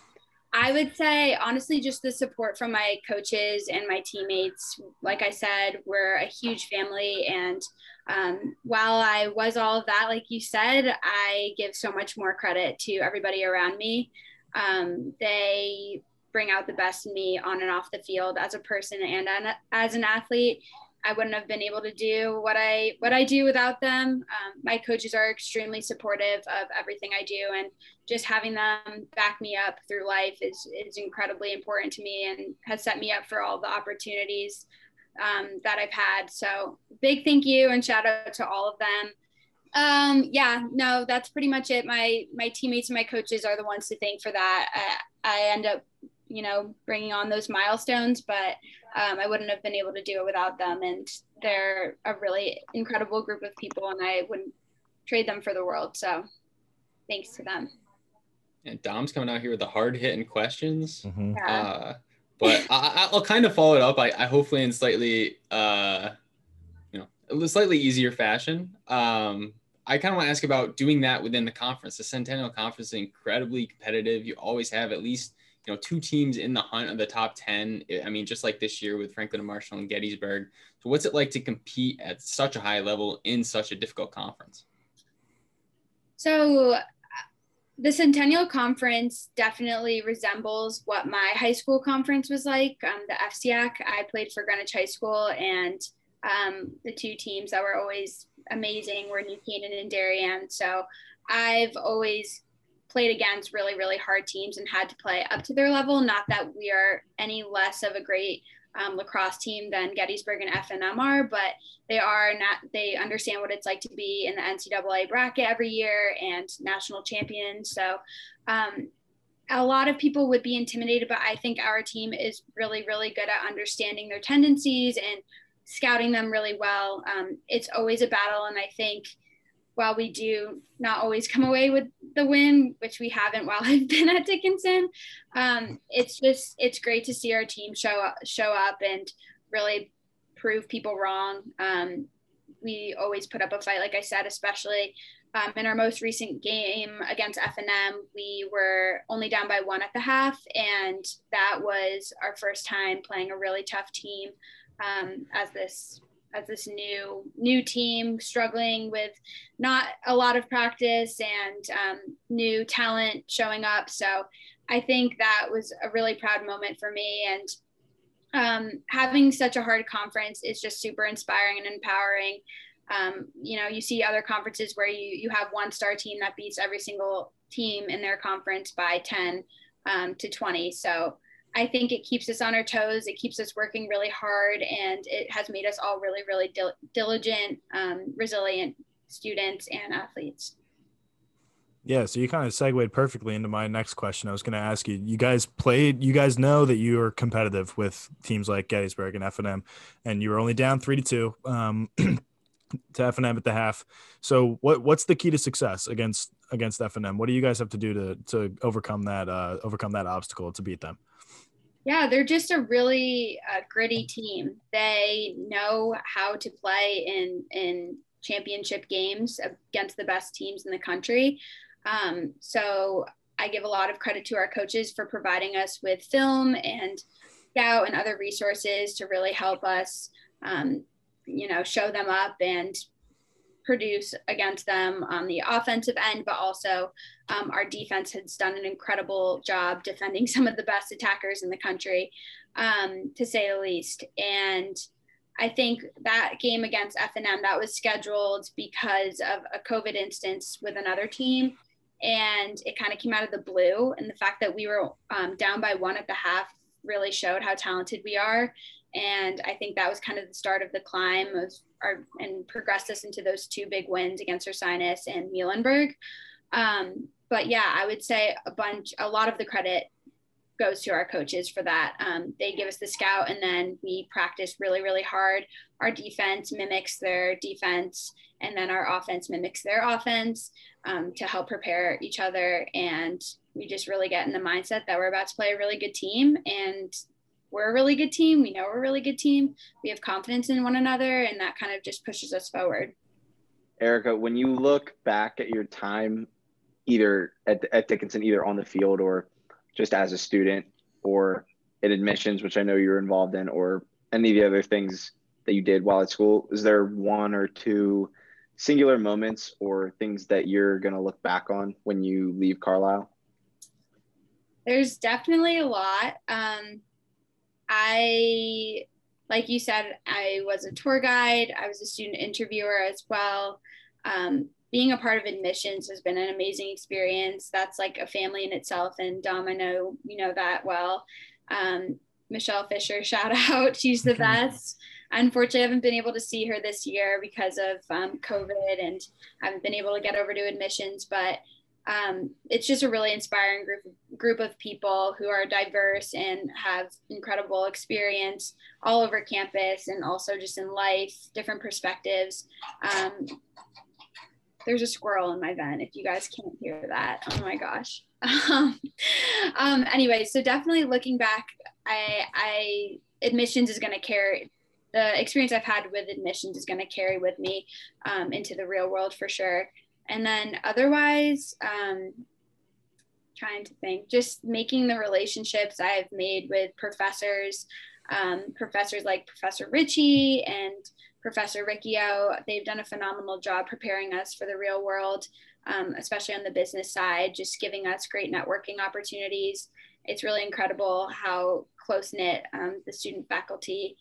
I 0.52 0.70
would 0.70 0.96
say, 0.96 1.34
honestly, 1.34 1.80
just 1.80 2.02
the 2.02 2.12
support 2.12 2.56
from 2.56 2.70
my 2.70 2.96
coaches 3.08 3.68
and 3.70 3.88
my 3.88 4.02
teammates. 4.06 4.80
Like 5.02 5.20
I 5.20 5.30
said, 5.30 5.80
we're 5.84 6.16
a 6.16 6.26
huge 6.26 6.66
family. 6.66 7.26
And 7.26 7.60
um, 8.08 8.56
while 8.62 8.94
I 8.94 9.28
was 9.28 9.56
all 9.56 9.80
of 9.80 9.86
that, 9.86 10.06
like 10.08 10.24
you 10.28 10.40
said, 10.40 10.94
I 11.02 11.54
give 11.56 11.74
so 11.74 11.90
much 11.90 12.16
more 12.16 12.34
credit 12.34 12.78
to 12.80 12.94
everybody 12.98 13.44
around 13.44 13.78
me. 13.78 14.12
Um, 14.54 15.12
they 15.18 16.02
bring 16.34 16.50
out 16.50 16.66
the 16.66 16.74
best 16.74 17.06
in 17.06 17.14
me 17.14 17.40
on 17.42 17.62
and 17.62 17.70
off 17.70 17.90
the 17.92 18.02
field 18.02 18.36
as 18.38 18.52
a 18.52 18.58
person 18.58 19.00
and 19.00 19.28
as 19.72 19.94
an 19.94 20.04
athlete. 20.04 20.62
I 21.06 21.12
wouldn't 21.12 21.34
have 21.34 21.46
been 21.46 21.62
able 21.62 21.82
to 21.82 21.92
do 21.92 22.40
what 22.40 22.56
I 22.58 22.92
what 22.98 23.12
I 23.12 23.24
do 23.24 23.44
without 23.44 23.80
them. 23.80 24.08
Um, 24.08 24.52
my 24.62 24.78
coaches 24.78 25.14
are 25.14 25.30
extremely 25.30 25.80
supportive 25.80 26.40
of 26.40 26.68
everything 26.78 27.10
I 27.18 27.24
do, 27.24 27.54
and 27.54 27.68
just 28.08 28.24
having 28.24 28.54
them 28.54 29.06
back 29.14 29.38
me 29.40 29.56
up 29.56 29.76
through 29.86 30.08
life 30.08 30.38
is 30.40 30.66
is 30.86 30.96
incredibly 30.96 31.52
important 31.52 31.92
to 31.94 32.02
me, 32.02 32.26
and 32.30 32.54
has 32.64 32.82
set 32.82 32.98
me 32.98 33.12
up 33.12 33.26
for 33.26 33.42
all 33.42 33.60
the 33.60 33.68
opportunities 33.68 34.66
um, 35.22 35.60
that 35.62 35.78
I've 35.78 35.92
had. 35.92 36.30
So 36.30 36.78
big 37.02 37.24
thank 37.24 37.44
you 37.44 37.68
and 37.68 37.84
shout 37.84 38.06
out 38.06 38.32
to 38.34 38.48
all 38.48 38.68
of 38.68 38.78
them. 38.78 39.12
Um, 39.74 40.28
yeah, 40.32 40.62
no, 40.72 41.04
that's 41.06 41.28
pretty 41.28 41.48
much 41.48 41.70
it. 41.70 41.84
My 41.84 42.24
my 42.34 42.48
teammates 42.48 42.88
and 42.88 42.96
my 42.96 43.04
coaches 43.04 43.44
are 43.44 43.58
the 43.58 43.64
ones 43.64 43.88
to 43.88 43.98
thank 43.98 44.22
for 44.22 44.32
that. 44.32 44.68
I, 45.22 45.36
I 45.36 45.52
end 45.52 45.66
up 45.66 45.84
you 46.34 46.42
know, 46.42 46.74
bringing 46.84 47.12
on 47.12 47.28
those 47.28 47.48
milestones, 47.48 48.20
but 48.20 48.56
um, 48.96 49.20
I 49.20 49.28
wouldn't 49.28 49.48
have 49.50 49.62
been 49.62 49.74
able 49.74 49.92
to 49.92 50.02
do 50.02 50.18
it 50.18 50.24
without 50.24 50.58
them. 50.58 50.82
And 50.82 51.08
they're 51.40 51.94
a 52.04 52.14
really 52.20 52.60
incredible 52.74 53.22
group 53.22 53.44
of 53.44 53.54
people, 53.56 53.90
and 53.90 54.00
I 54.02 54.22
wouldn't 54.28 54.52
trade 55.06 55.28
them 55.28 55.40
for 55.40 55.54
the 55.54 55.64
world. 55.64 55.96
So 55.96 56.24
thanks 57.08 57.28
to 57.36 57.44
them. 57.44 57.70
And 58.64 58.82
Dom's 58.82 59.12
coming 59.12 59.28
out 59.28 59.42
here 59.42 59.50
with 59.50 59.60
the 59.60 59.66
hard 59.66 59.96
hitting 59.96 60.24
questions. 60.24 61.02
Mm-hmm. 61.06 61.34
Yeah. 61.36 61.60
Uh, 61.60 61.94
but 62.40 62.66
I, 62.68 63.08
will 63.12 63.22
kind 63.22 63.44
of 63.44 63.54
follow 63.54 63.76
it 63.76 63.82
up. 63.82 63.96
I, 64.00 64.10
I 64.18 64.26
hopefully 64.26 64.64
in 64.64 64.72
slightly, 64.72 65.36
uh, 65.52 66.10
you 66.90 66.98
know, 66.98 67.44
a 67.44 67.48
slightly 67.48 67.78
easier 67.78 68.10
fashion. 68.10 68.74
Um, 68.88 69.52
I 69.86 69.98
kind 69.98 70.12
of 70.12 70.16
want 70.16 70.26
to 70.26 70.30
ask 70.30 70.42
about 70.42 70.76
doing 70.76 71.00
that 71.02 71.22
within 71.22 71.44
the 71.44 71.52
conference. 71.52 71.96
The 71.96 72.04
Centennial 72.04 72.50
Conference 72.50 72.88
is 72.88 72.94
incredibly 72.94 73.66
competitive. 73.66 74.26
You 74.26 74.34
always 74.34 74.68
have 74.70 74.90
at 74.90 75.00
least 75.00 75.34
you 75.66 75.72
know 75.72 75.78
two 75.82 76.00
teams 76.00 76.36
in 76.36 76.52
the 76.52 76.60
hunt 76.60 76.90
of 76.90 76.98
the 76.98 77.06
top 77.06 77.34
10 77.36 77.84
i 78.04 78.10
mean 78.10 78.26
just 78.26 78.44
like 78.44 78.60
this 78.60 78.82
year 78.82 78.96
with 78.96 79.14
franklin 79.14 79.40
and 79.40 79.46
marshall 79.46 79.78
and 79.78 79.88
gettysburg. 79.88 80.48
So 80.80 80.90
what's 80.90 81.06
it 81.06 81.14
like 81.14 81.30
to 81.30 81.40
compete 81.40 81.98
at 82.00 82.20
such 82.20 82.56
a 82.56 82.60
high 82.60 82.80
level 82.80 83.20
in 83.24 83.42
such 83.42 83.72
a 83.72 83.74
difficult 83.74 84.12
conference? 84.12 84.66
So 86.16 86.78
the 87.78 87.90
centennial 87.90 88.46
conference 88.46 89.30
definitely 89.34 90.02
resembles 90.02 90.82
what 90.84 91.06
my 91.06 91.32
high 91.34 91.52
school 91.52 91.80
conference 91.80 92.30
was 92.30 92.44
like. 92.44 92.76
Um, 92.84 93.00
the 93.08 93.14
fciac 93.14 93.72
i 93.80 94.04
played 94.10 94.30
for 94.32 94.44
greenwich 94.44 94.72
high 94.72 94.84
school 94.84 95.28
and 95.28 95.80
um, 96.22 96.72
the 96.84 96.92
two 96.92 97.14
teams 97.18 97.50
that 97.50 97.62
were 97.62 97.76
always 97.76 98.26
amazing 98.50 99.10
were 99.10 99.22
new 99.22 99.38
canaan 99.48 99.78
and 99.78 99.90
darien. 99.90 100.50
So 100.50 100.84
i've 101.30 101.76
always 101.76 102.42
played 102.94 103.14
against 103.14 103.52
really, 103.52 103.76
really 103.76 103.98
hard 103.98 104.24
teams 104.24 104.56
and 104.56 104.68
had 104.68 104.88
to 104.88 104.94
play 104.94 105.26
up 105.32 105.42
to 105.42 105.52
their 105.52 105.68
level. 105.68 106.00
Not 106.00 106.22
that 106.28 106.54
we 106.56 106.70
are 106.70 107.02
any 107.18 107.42
less 107.42 107.82
of 107.82 107.96
a 107.96 108.00
great 108.00 108.44
um, 108.76 108.96
lacrosse 108.96 109.38
team 109.38 109.68
than 109.68 109.96
Gettysburg 109.96 110.40
and 110.42 110.54
F&M 110.54 111.00
are, 111.00 111.24
but 111.24 111.54
they 111.88 111.98
are 111.98 112.34
not, 112.38 112.58
they 112.72 112.94
understand 112.94 113.40
what 113.40 113.50
it's 113.50 113.66
like 113.66 113.80
to 113.80 113.88
be 113.96 114.26
in 114.28 114.36
the 114.36 114.42
NCAA 114.42 115.08
bracket 115.08 115.50
every 115.50 115.70
year 115.70 116.14
and 116.22 116.48
national 116.60 117.02
champions. 117.02 117.70
So, 117.70 117.96
um, 118.46 118.88
a 119.50 119.64
lot 119.64 119.88
of 119.88 119.98
people 119.98 120.28
would 120.28 120.44
be 120.44 120.56
intimidated, 120.56 121.08
but 121.08 121.18
I 121.18 121.34
think 121.36 121.58
our 121.58 121.82
team 121.82 122.12
is 122.12 122.42
really, 122.56 122.84
really 122.86 123.10
good 123.10 123.28
at 123.28 123.50
understanding 123.50 124.08
their 124.08 124.20
tendencies 124.20 124.96
and 124.96 125.20
scouting 125.64 126.12
them 126.12 126.30
really 126.30 126.56
well. 126.58 127.04
Um, 127.12 127.38
it's 127.48 127.68
always 127.76 128.02
a 128.02 128.06
battle, 128.06 128.44
and 128.44 128.56
I 128.56 128.70
think 128.76 129.04
while 129.74 129.96
we 129.96 130.10
do 130.10 130.60
not 130.78 130.98
always 130.98 131.28
come 131.28 131.44
away 131.44 131.70
with 131.70 131.88
the 132.14 132.26
win, 132.26 132.74
which 132.78 133.00
we 133.00 133.08
haven't 133.08 133.46
while 133.46 133.58
I've 133.62 133.88
been 133.88 134.08
at 134.08 134.26
Dickinson, 134.26 134.88
um, 135.34 135.80
it's 135.90 136.18
just 136.20 136.54
it's 136.58 136.78
great 136.78 137.04
to 137.04 137.14
see 137.14 137.32
our 137.32 137.44
team 137.44 137.74
show 137.74 138.00
up, 138.00 138.16
show 138.24 138.52
up 138.52 138.78
and 138.84 139.10
really 139.52 139.92
prove 140.36 140.68
people 140.68 140.96
wrong. 140.96 141.42
Um, 141.58 142.06
we 142.62 142.94
always 142.98 143.26
put 143.26 143.42
up 143.42 143.52
a 143.52 143.60
fight, 143.60 143.80
like 143.80 143.94
I 143.94 144.00
said, 144.00 144.26
especially 144.26 144.94
um, 145.34 145.52
in 145.56 145.66
our 145.66 145.74
most 145.74 146.00
recent 146.00 146.42
game 146.42 147.00
against 147.10 147.40
F&M, 147.42 148.02
we 148.14 148.48
were 148.52 149.02
only 149.08 149.28
down 149.28 149.48
by 149.48 149.60
one 149.64 149.82
at 149.82 149.90
the 149.92 150.00
half, 150.00 150.40
and 150.54 151.04
that 151.32 151.58
was 151.60 152.12
our 152.22 152.36
first 152.36 152.66
time 152.66 153.02
playing 153.02 153.32
a 153.32 153.36
really 153.36 153.64
tough 153.64 153.90
team 153.92 154.30
um, 154.80 155.26
as 155.34 155.50
this 155.50 156.00
as 156.34 156.46
this 156.46 156.66
new 156.66 157.30
new 157.36 157.62
team 157.62 158.20
struggling 158.20 158.90
with 158.90 159.12
not 159.58 159.86
a 160.06 160.14
lot 160.14 160.36
of 160.36 160.48
practice 160.48 161.18
and 161.20 161.64
um, 161.70 162.00
new 162.28 162.64
talent 162.64 163.24
showing 163.28 163.64
up. 163.64 163.88
So 163.88 164.24
I 164.68 164.80
think 164.80 165.18
that 165.18 165.46
was 165.50 165.72
a 165.82 165.90
really 165.90 166.14
proud 166.14 166.46
moment 166.46 166.78
for 166.80 166.90
me. 166.90 167.26
And 167.28 167.48
um, 168.34 168.82
having 168.88 169.30
such 169.30 169.56
a 169.56 169.62
hard 169.62 169.86
conference 169.86 170.42
is 170.42 170.60
just 170.60 170.80
super 170.80 171.04
inspiring 171.04 171.58
and 171.58 171.74
empowering. 171.74 172.40
Um, 172.90 173.28
you 173.40 173.58
know, 173.58 173.68
you 173.68 173.80
see 173.80 174.02
other 174.02 174.22
conferences 174.22 174.72
where 174.74 174.88
you 174.88 175.16
you 175.16 175.30
have 175.30 175.48
one 175.52 175.70
star 175.70 175.94
team 175.94 176.18
that 176.20 176.36
beats 176.36 176.58
every 176.58 176.78
single 176.78 177.32
team 177.50 177.88
in 177.88 178.02
their 178.02 178.16
conference 178.16 178.72
by 178.72 179.00
10 179.04 179.44
um, 179.86 180.14
to 180.16 180.28
20. 180.28 180.72
So 180.72 181.16
I 181.56 181.66
think 181.66 181.92
it 181.92 182.02
keeps 182.02 182.28
us 182.28 182.40
on 182.40 182.54
our 182.54 182.64
toes. 182.64 183.06
It 183.06 183.14
keeps 183.14 183.38
us 183.38 183.54
working 183.54 183.88
really 183.88 184.10
hard, 184.10 184.60
and 184.60 185.04
it 185.06 185.30
has 185.30 185.48
made 185.48 185.66
us 185.66 185.78
all 185.82 186.00
really, 186.00 186.22
really 186.26 186.48
dil- 186.48 186.74
diligent, 186.92 187.60
um, 187.72 188.12
resilient 188.16 188.76
students 189.08 189.68
and 189.70 189.92
athletes. 189.92 190.56
Yeah, 191.86 192.06
so 192.06 192.18
you 192.18 192.28
kind 192.28 192.46
of 192.46 192.54
segued 192.54 192.92
perfectly 192.92 193.34
into 193.34 193.48
my 193.48 193.68
next 193.68 193.94
question. 193.94 194.28
I 194.28 194.32
was 194.32 194.42
going 194.42 194.54
to 194.54 194.58
ask 194.58 194.88
you. 194.88 195.00
You 195.04 195.18
guys 195.18 195.44
played. 195.44 196.02
You 196.02 196.12
guys 196.14 196.38
know 196.38 196.64
that 196.64 196.76
you 196.76 196.98
are 197.00 197.10
competitive 197.10 197.76
with 197.76 198.08
teams 198.22 198.48
like 198.48 198.68
Gettysburg 198.68 199.14
and 199.14 199.22
F&M, 199.22 199.62
and 200.04 200.22
you 200.22 200.30
were 200.30 200.38
only 200.38 200.54
down 200.54 200.80
three 200.80 200.96
to 200.96 201.02
two 201.02 201.34
um, 201.44 201.90
to 201.98 203.04
F&M 203.04 203.36
at 203.36 203.44
the 203.44 203.52
half. 203.52 203.84
So, 204.22 204.58
what 204.62 204.82
what's 204.82 205.04
the 205.04 205.14
key 205.14 205.30
to 205.30 205.38
success 205.38 205.86
against 205.86 206.32
against 206.52 206.80
F&M? 206.80 207.18
What 207.18 207.26
do 207.26 207.32
you 207.32 207.42
guys 207.42 207.58
have 207.58 207.70
to 207.70 207.76
do 207.76 207.94
to 207.94 208.14
to 208.26 208.56
overcome 208.62 209.02
that 209.04 209.28
uh, 209.28 209.58
overcome 209.62 209.92
that 209.92 210.06
obstacle 210.06 210.52
to 210.52 210.62
beat 210.62 210.80
them? 210.80 210.98
Yeah, 211.84 212.06
they're 212.08 212.24
just 212.24 212.50
a 212.50 212.62
really 212.62 213.38
uh, 213.52 213.60
gritty 213.68 214.04
team. 214.04 214.56
They 214.72 215.34
know 215.36 215.94
how 216.04 216.36
to 216.36 216.50
play 216.50 217.04
in 217.06 217.44
in 217.50 217.98
championship 218.22 218.88
games 218.88 219.38
against 219.38 219.96
the 219.96 220.04
best 220.04 220.34
teams 220.34 220.64
in 220.64 220.72
the 220.72 220.78
country. 220.78 221.38
Um, 221.84 222.32
so 222.40 223.04
I 223.38 223.48
give 223.48 223.64
a 223.64 223.68
lot 223.68 223.90
of 223.90 223.98
credit 223.98 224.24
to 224.26 224.36
our 224.36 224.48
coaches 224.48 224.92
for 224.92 225.04
providing 225.04 225.56
us 225.56 225.80
with 225.82 226.02
film 226.02 226.54
and 226.54 227.02
scout 227.50 227.86
and 227.86 227.94
other 227.94 228.16
resources 228.18 228.94
to 228.94 229.06
really 229.06 229.32
help 229.32 229.62
us, 229.62 230.10
um, 230.42 230.84
you 231.26 231.48
know, 231.48 231.62
show 231.62 231.90
them 231.90 232.08
up 232.08 232.36
and 232.40 232.74
produce 233.64 234.14
against 234.28 234.66
them 234.66 235.04
on 235.04 235.26
the 235.26 235.42
offensive 235.46 235.96
end, 236.12 236.24
but 236.24 236.36
also 236.36 236.92
um, 237.28 237.50
our 237.50 237.64
defense 237.64 238.12
has 238.12 238.36
done 238.36 238.56
an 238.56 238.64
incredible 238.64 239.42
job 239.44 239.82
defending 239.82 240.26
some 240.28 240.46
of 240.46 240.56
the 240.56 240.62
best 240.62 240.92
attackers 240.92 241.42
in 241.42 241.50
the 241.50 241.56
country, 241.56 242.10
um, 242.56 243.12
to 243.16 243.26
say 243.26 243.50
the 243.50 243.60
least. 243.60 244.04
And 244.18 244.76
I 245.38 245.48
think 245.48 245.82
that 246.02 246.34
game 246.40 246.64
against 246.64 246.98
F&M 246.98 247.42
that 247.42 247.58
was 247.58 247.74
scheduled 247.74 248.48
because 248.56 249.20
of 249.20 249.42
a 249.52 249.58
COVID 249.68 249.94
instance 249.94 250.58
with 250.62 250.76
another 250.76 251.06
team, 251.06 251.56
and 252.02 252.60
it 252.66 252.78
kind 252.78 252.92
of 252.92 252.98
came 252.98 253.12
out 253.12 253.24
of 253.24 253.30
the 253.30 253.38
blue. 253.38 253.92
And 253.96 254.08
the 254.08 254.14
fact 254.14 254.40
that 254.40 254.54
we 254.54 254.66
were 254.66 254.90
um, 255.10 255.36
down 255.36 255.60
by 255.60 255.74
one 255.74 255.96
at 255.96 256.06
the 256.06 256.14
half 256.14 256.46
really 256.84 257.12
showed 257.12 257.42
how 257.42 257.54
talented 257.54 258.02
we 258.04 258.16
are. 258.16 258.54
And 258.94 259.40
I 259.44 259.54
think 259.54 259.76
that 259.76 259.90
was 259.90 260.00
kind 260.00 260.18
of 260.18 260.28
the 260.28 260.34
start 260.34 260.62
of 260.62 260.70
the 260.72 260.80
climb 260.80 261.34
of 261.34 261.52
our, 261.82 262.04
and 262.20 262.46
progressed 262.46 262.90
us 262.90 263.04
into 263.04 263.22
those 263.22 263.46
two 263.46 263.66
big 263.68 263.86
wins 263.88 264.20
against 264.20 264.46
Ursinus 264.46 265.00
and 265.06 265.30
Muhlenberg. 265.32 265.94
Um, 266.52 267.08
but 267.28 267.48
yeah, 267.48 267.74
I 267.74 267.86
would 267.86 268.02
say 268.02 268.36
a 268.46 268.50
bunch, 268.52 268.94
a 268.98 269.08
lot 269.08 269.28
of 269.28 269.38
the 269.38 269.44
credit 269.44 269.84
goes 270.58 270.82
to 270.82 270.92
our 270.92 271.04
coaches 271.04 271.48
for 271.48 271.62
that. 271.64 271.96
Um, 271.98 272.34
they 272.38 272.52
give 272.52 272.68
us 272.68 272.76
the 272.76 272.86
scout 272.86 273.28
and 273.28 273.42
then 273.42 273.78
we 273.82 274.08
practice 274.12 274.56
really, 274.60 274.82
really 274.82 275.02
hard. 275.02 275.44
Our 275.80 275.90
defense 275.90 276.52
mimics 276.52 276.98
their 276.98 277.36
defense 277.36 278.12
and 278.40 278.56
then 278.56 278.70
our 278.70 278.96
offense 278.96 279.28
mimics 279.28 279.62
their 279.62 279.88
offense 279.88 280.52
um, 280.84 281.12
to 281.16 281.24
help 281.24 281.48
prepare 281.48 281.98
each 282.00 282.20
other. 282.20 282.68
And 282.74 283.20
we 283.54 283.66
just 283.66 283.88
really 283.88 284.08
get 284.08 284.26
in 284.26 284.32
the 284.32 284.38
mindset 284.38 284.86
that 284.86 284.98
we're 284.98 285.08
about 285.08 285.28
to 285.28 285.34
play 285.34 285.52
a 285.52 285.58
really 285.58 285.78
good 285.78 285.94
team 285.94 286.36
and 286.46 286.92
we're 287.54 287.70
a 287.70 287.72
really 287.72 287.94
good 287.94 288.10
team. 288.10 288.42
We 288.42 288.52
know 288.52 288.64
we're 288.64 288.78
a 288.78 288.80
really 288.80 289.00
good 289.00 289.16
team. 289.18 289.54
We 289.84 289.90
have 289.90 290.00
confidence 290.00 290.50
in 290.50 290.64
one 290.64 290.74
another, 290.74 291.22
and 291.22 291.40
that 291.40 291.56
kind 291.56 291.72
of 291.72 291.84
just 291.84 292.04
pushes 292.04 292.32
us 292.32 292.48
forward. 292.48 292.94
Erika, 293.80 294.14
when 294.14 294.36
you 294.36 294.52
look 294.52 294.94
back 295.04 295.38
at 295.38 295.48
your 295.48 295.62
time, 295.62 296.26
either 296.86 297.32
at, 297.46 297.64
at 297.72 297.86
Dickinson, 297.86 298.24
either 298.24 298.44
on 298.44 298.56
the 298.56 298.64
field 298.64 299.00
or 299.00 299.28
just 299.76 299.94
as 299.94 300.12
a 300.12 300.18
student, 300.18 300.66
or 301.04 301.46
in 301.82 301.92
admissions, 301.92 302.42
which 302.42 302.56
I 302.56 302.64
know 302.64 302.74
you're 302.74 302.98
involved 302.98 303.36
in, 303.36 303.48
or 303.48 303.84
any 304.12 304.30
of 304.30 304.36
the 304.36 304.46
other 304.46 304.62
things 304.62 305.12
that 305.44 305.52
you 305.52 305.62
did 305.62 305.84
while 305.84 306.00
at 306.00 306.10
school, 306.10 306.48
is 306.50 306.62
there 306.62 306.84
one 306.84 307.34
or 307.34 307.46
two 307.46 308.10
singular 308.56 308.98
moments 308.98 309.54
or 309.60 309.92
things 309.98 310.26
that 310.26 310.48
you're 310.48 310.78
going 310.80 310.94
to 310.94 311.00
look 311.00 311.22
back 311.22 311.50
on 311.50 311.74
when 311.84 312.02
you 312.02 312.32
leave 312.36 312.58
Carlisle? 312.58 313.10
There's 314.66 314.96
definitely 314.96 315.58
a 315.58 315.66
lot. 315.66 316.14
Um, 316.28 316.80
I, 317.68 318.86
like 319.28 319.48
you 319.48 319.58
said, 319.58 319.98
I 320.06 320.40
was 320.44 320.64
a 320.64 320.72
tour 320.72 321.00
guide, 321.00 321.52
I 321.58 321.68
was 321.68 321.80
a 321.80 321.86
student 321.86 322.16
interviewer 322.16 322.82
as 322.82 323.04
well. 323.08 323.60
Um, 324.04 324.48
being 324.74 324.90
a 324.90 324.98
part 324.98 325.18
of 325.18 325.32
admissions 325.32 325.88
has 325.88 326.00
been 326.00 326.18
an 326.18 326.34
amazing 326.34 326.70
experience. 326.70 327.48
That's 327.52 327.78
like 327.78 327.96
a 327.98 328.08
family 328.08 328.44
in 328.44 328.52
itself. 328.52 328.96
And 328.98 329.22
Dom, 329.22 329.46
I 329.46 329.52
know 329.52 329.96
you 330.04 330.16
know 330.16 330.32
that 330.34 330.64
well. 330.64 331.04
Um, 331.48 332.00
Michelle 332.28 332.66
Fisher, 332.66 333.04
shout 333.04 333.32
out. 333.50 333.76
She's 333.76 334.02
the 334.02 334.16
best. 334.16 334.76
Unfortunately, 335.12 335.60
I 335.60 335.62
haven't 335.62 335.82
been 335.82 335.94
able 335.94 336.12
to 336.12 336.20
see 336.20 336.44
her 336.46 336.56
this 336.60 336.86
year 336.86 337.20
because 337.22 337.56
of 337.56 337.88
um, 337.88 338.18
COVID 338.18 338.82
and 338.82 339.00
I 339.40 339.46
haven't 339.46 339.62
been 339.62 339.74
able 339.74 339.94
to 339.94 340.00
get 340.00 340.16
over 340.16 340.34
to 340.34 340.40
admissions. 340.40 341.04
But 341.04 341.38
um, 341.86 342.30
it's 342.48 342.66
just 342.66 342.82
a 342.82 342.88
really 342.88 343.12
inspiring 343.12 343.64
group 343.64 343.82
group 344.16 344.40
of 344.40 344.58
people 344.58 345.14
who 345.18 345.28
are 345.28 345.44
diverse 345.44 346.14
and 346.14 346.50
have 346.54 346.86
incredible 347.10 347.66
experience 347.66 348.54
all 348.82 349.02
over 349.02 349.20
campus 349.20 349.88
and 349.88 350.04
also 350.04 350.38
just 350.38 350.56
in 350.56 350.72
life, 350.72 351.14
different 351.34 351.60
perspectives. 351.60 352.46
Um, 352.82 353.26
there's 354.66 354.82
a 354.82 354.86
squirrel 354.86 355.32
in 355.32 355.40
my 355.40 355.52
vent. 355.52 355.82
If 355.82 355.94
you 355.94 356.04
guys 356.04 356.28
can't 356.28 356.56
hear 356.60 356.84
that, 356.88 357.22
oh 357.32 357.40
my 357.40 357.56
gosh. 357.56 358.02
um, 358.48 358.80
anyway, 359.92 360.24
so 360.24 360.40
definitely 360.42 360.84
looking 360.84 361.18
back, 361.18 361.48
I, 361.86 362.20
I 362.34 362.98
admissions 363.20 363.68
is 363.68 363.78
going 363.78 363.92
to 363.92 364.00
carry 364.00 364.50
the 364.94 365.20
experience 365.20 365.52
I've 365.52 365.64
had 365.64 365.90
with 365.90 366.08
admissions 366.08 366.56
is 366.56 366.64
going 366.64 366.78
to 366.78 366.86
carry 366.86 367.18
with 367.18 367.36
me 367.40 367.66
um, 368.06 368.32
into 368.32 368.54
the 368.54 368.66
real 368.66 368.88
world 368.88 369.12
for 369.12 369.28
sure. 369.28 369.68
And 370.08 370.24
then 370.24 370.58
otherwise, 370.64 371.54
um, 371.62 372.12
trying 373.36 373.64
to 373.64 373.74
think, 373.74 374.08
just 374.08 374.44
making 374.44 374.86
the 374.86 374.98
relationships 374.98 375.80
I've 375.80 376.10
made 376.12 376.48
with 376.50 376.76
professors, 376.76 377.66
um, 378.10 378.52
professors 378.54 379.04
like 379.04 379.26
Professor 379.26 379.68
Ritchie 379.70 380.44
and 380.44 380.90
Professor 381.22 381.64
Riccio. 381.64 382.36
They've 382.46 382.64
done 382.64 382.80
a 382.80 382.84
phenomenal 382.84 383.40
job 383.40 383.66
preparing 383.66 384.12
us 384.12 384.34
for 384.34 384.46
the 384.46 384.58
real 384.58 384.84
world, 384.84 385.28
um, 385.66 385.94
especially 385.98 386.34
on 386.34 386.44
the 386.44 386.50
business 386.50 386.92
side, 386.92 387.34
just 387.34 387.60
giving 387.60 387.86
us 387.86 388.06
great 388.06 388.32
networking 388.32 388.78
opportunities. 388.84 389.68
It's 390.04 390.22
really 390.22 390.44
incredible 390.44 391.08
how 391.10 391.66
close 391.78 392.12
knit 392.12 392.44
um, 392.52 392.82
the 392.84 392.92
student 392.92 393.26
faculty 393.28 393.96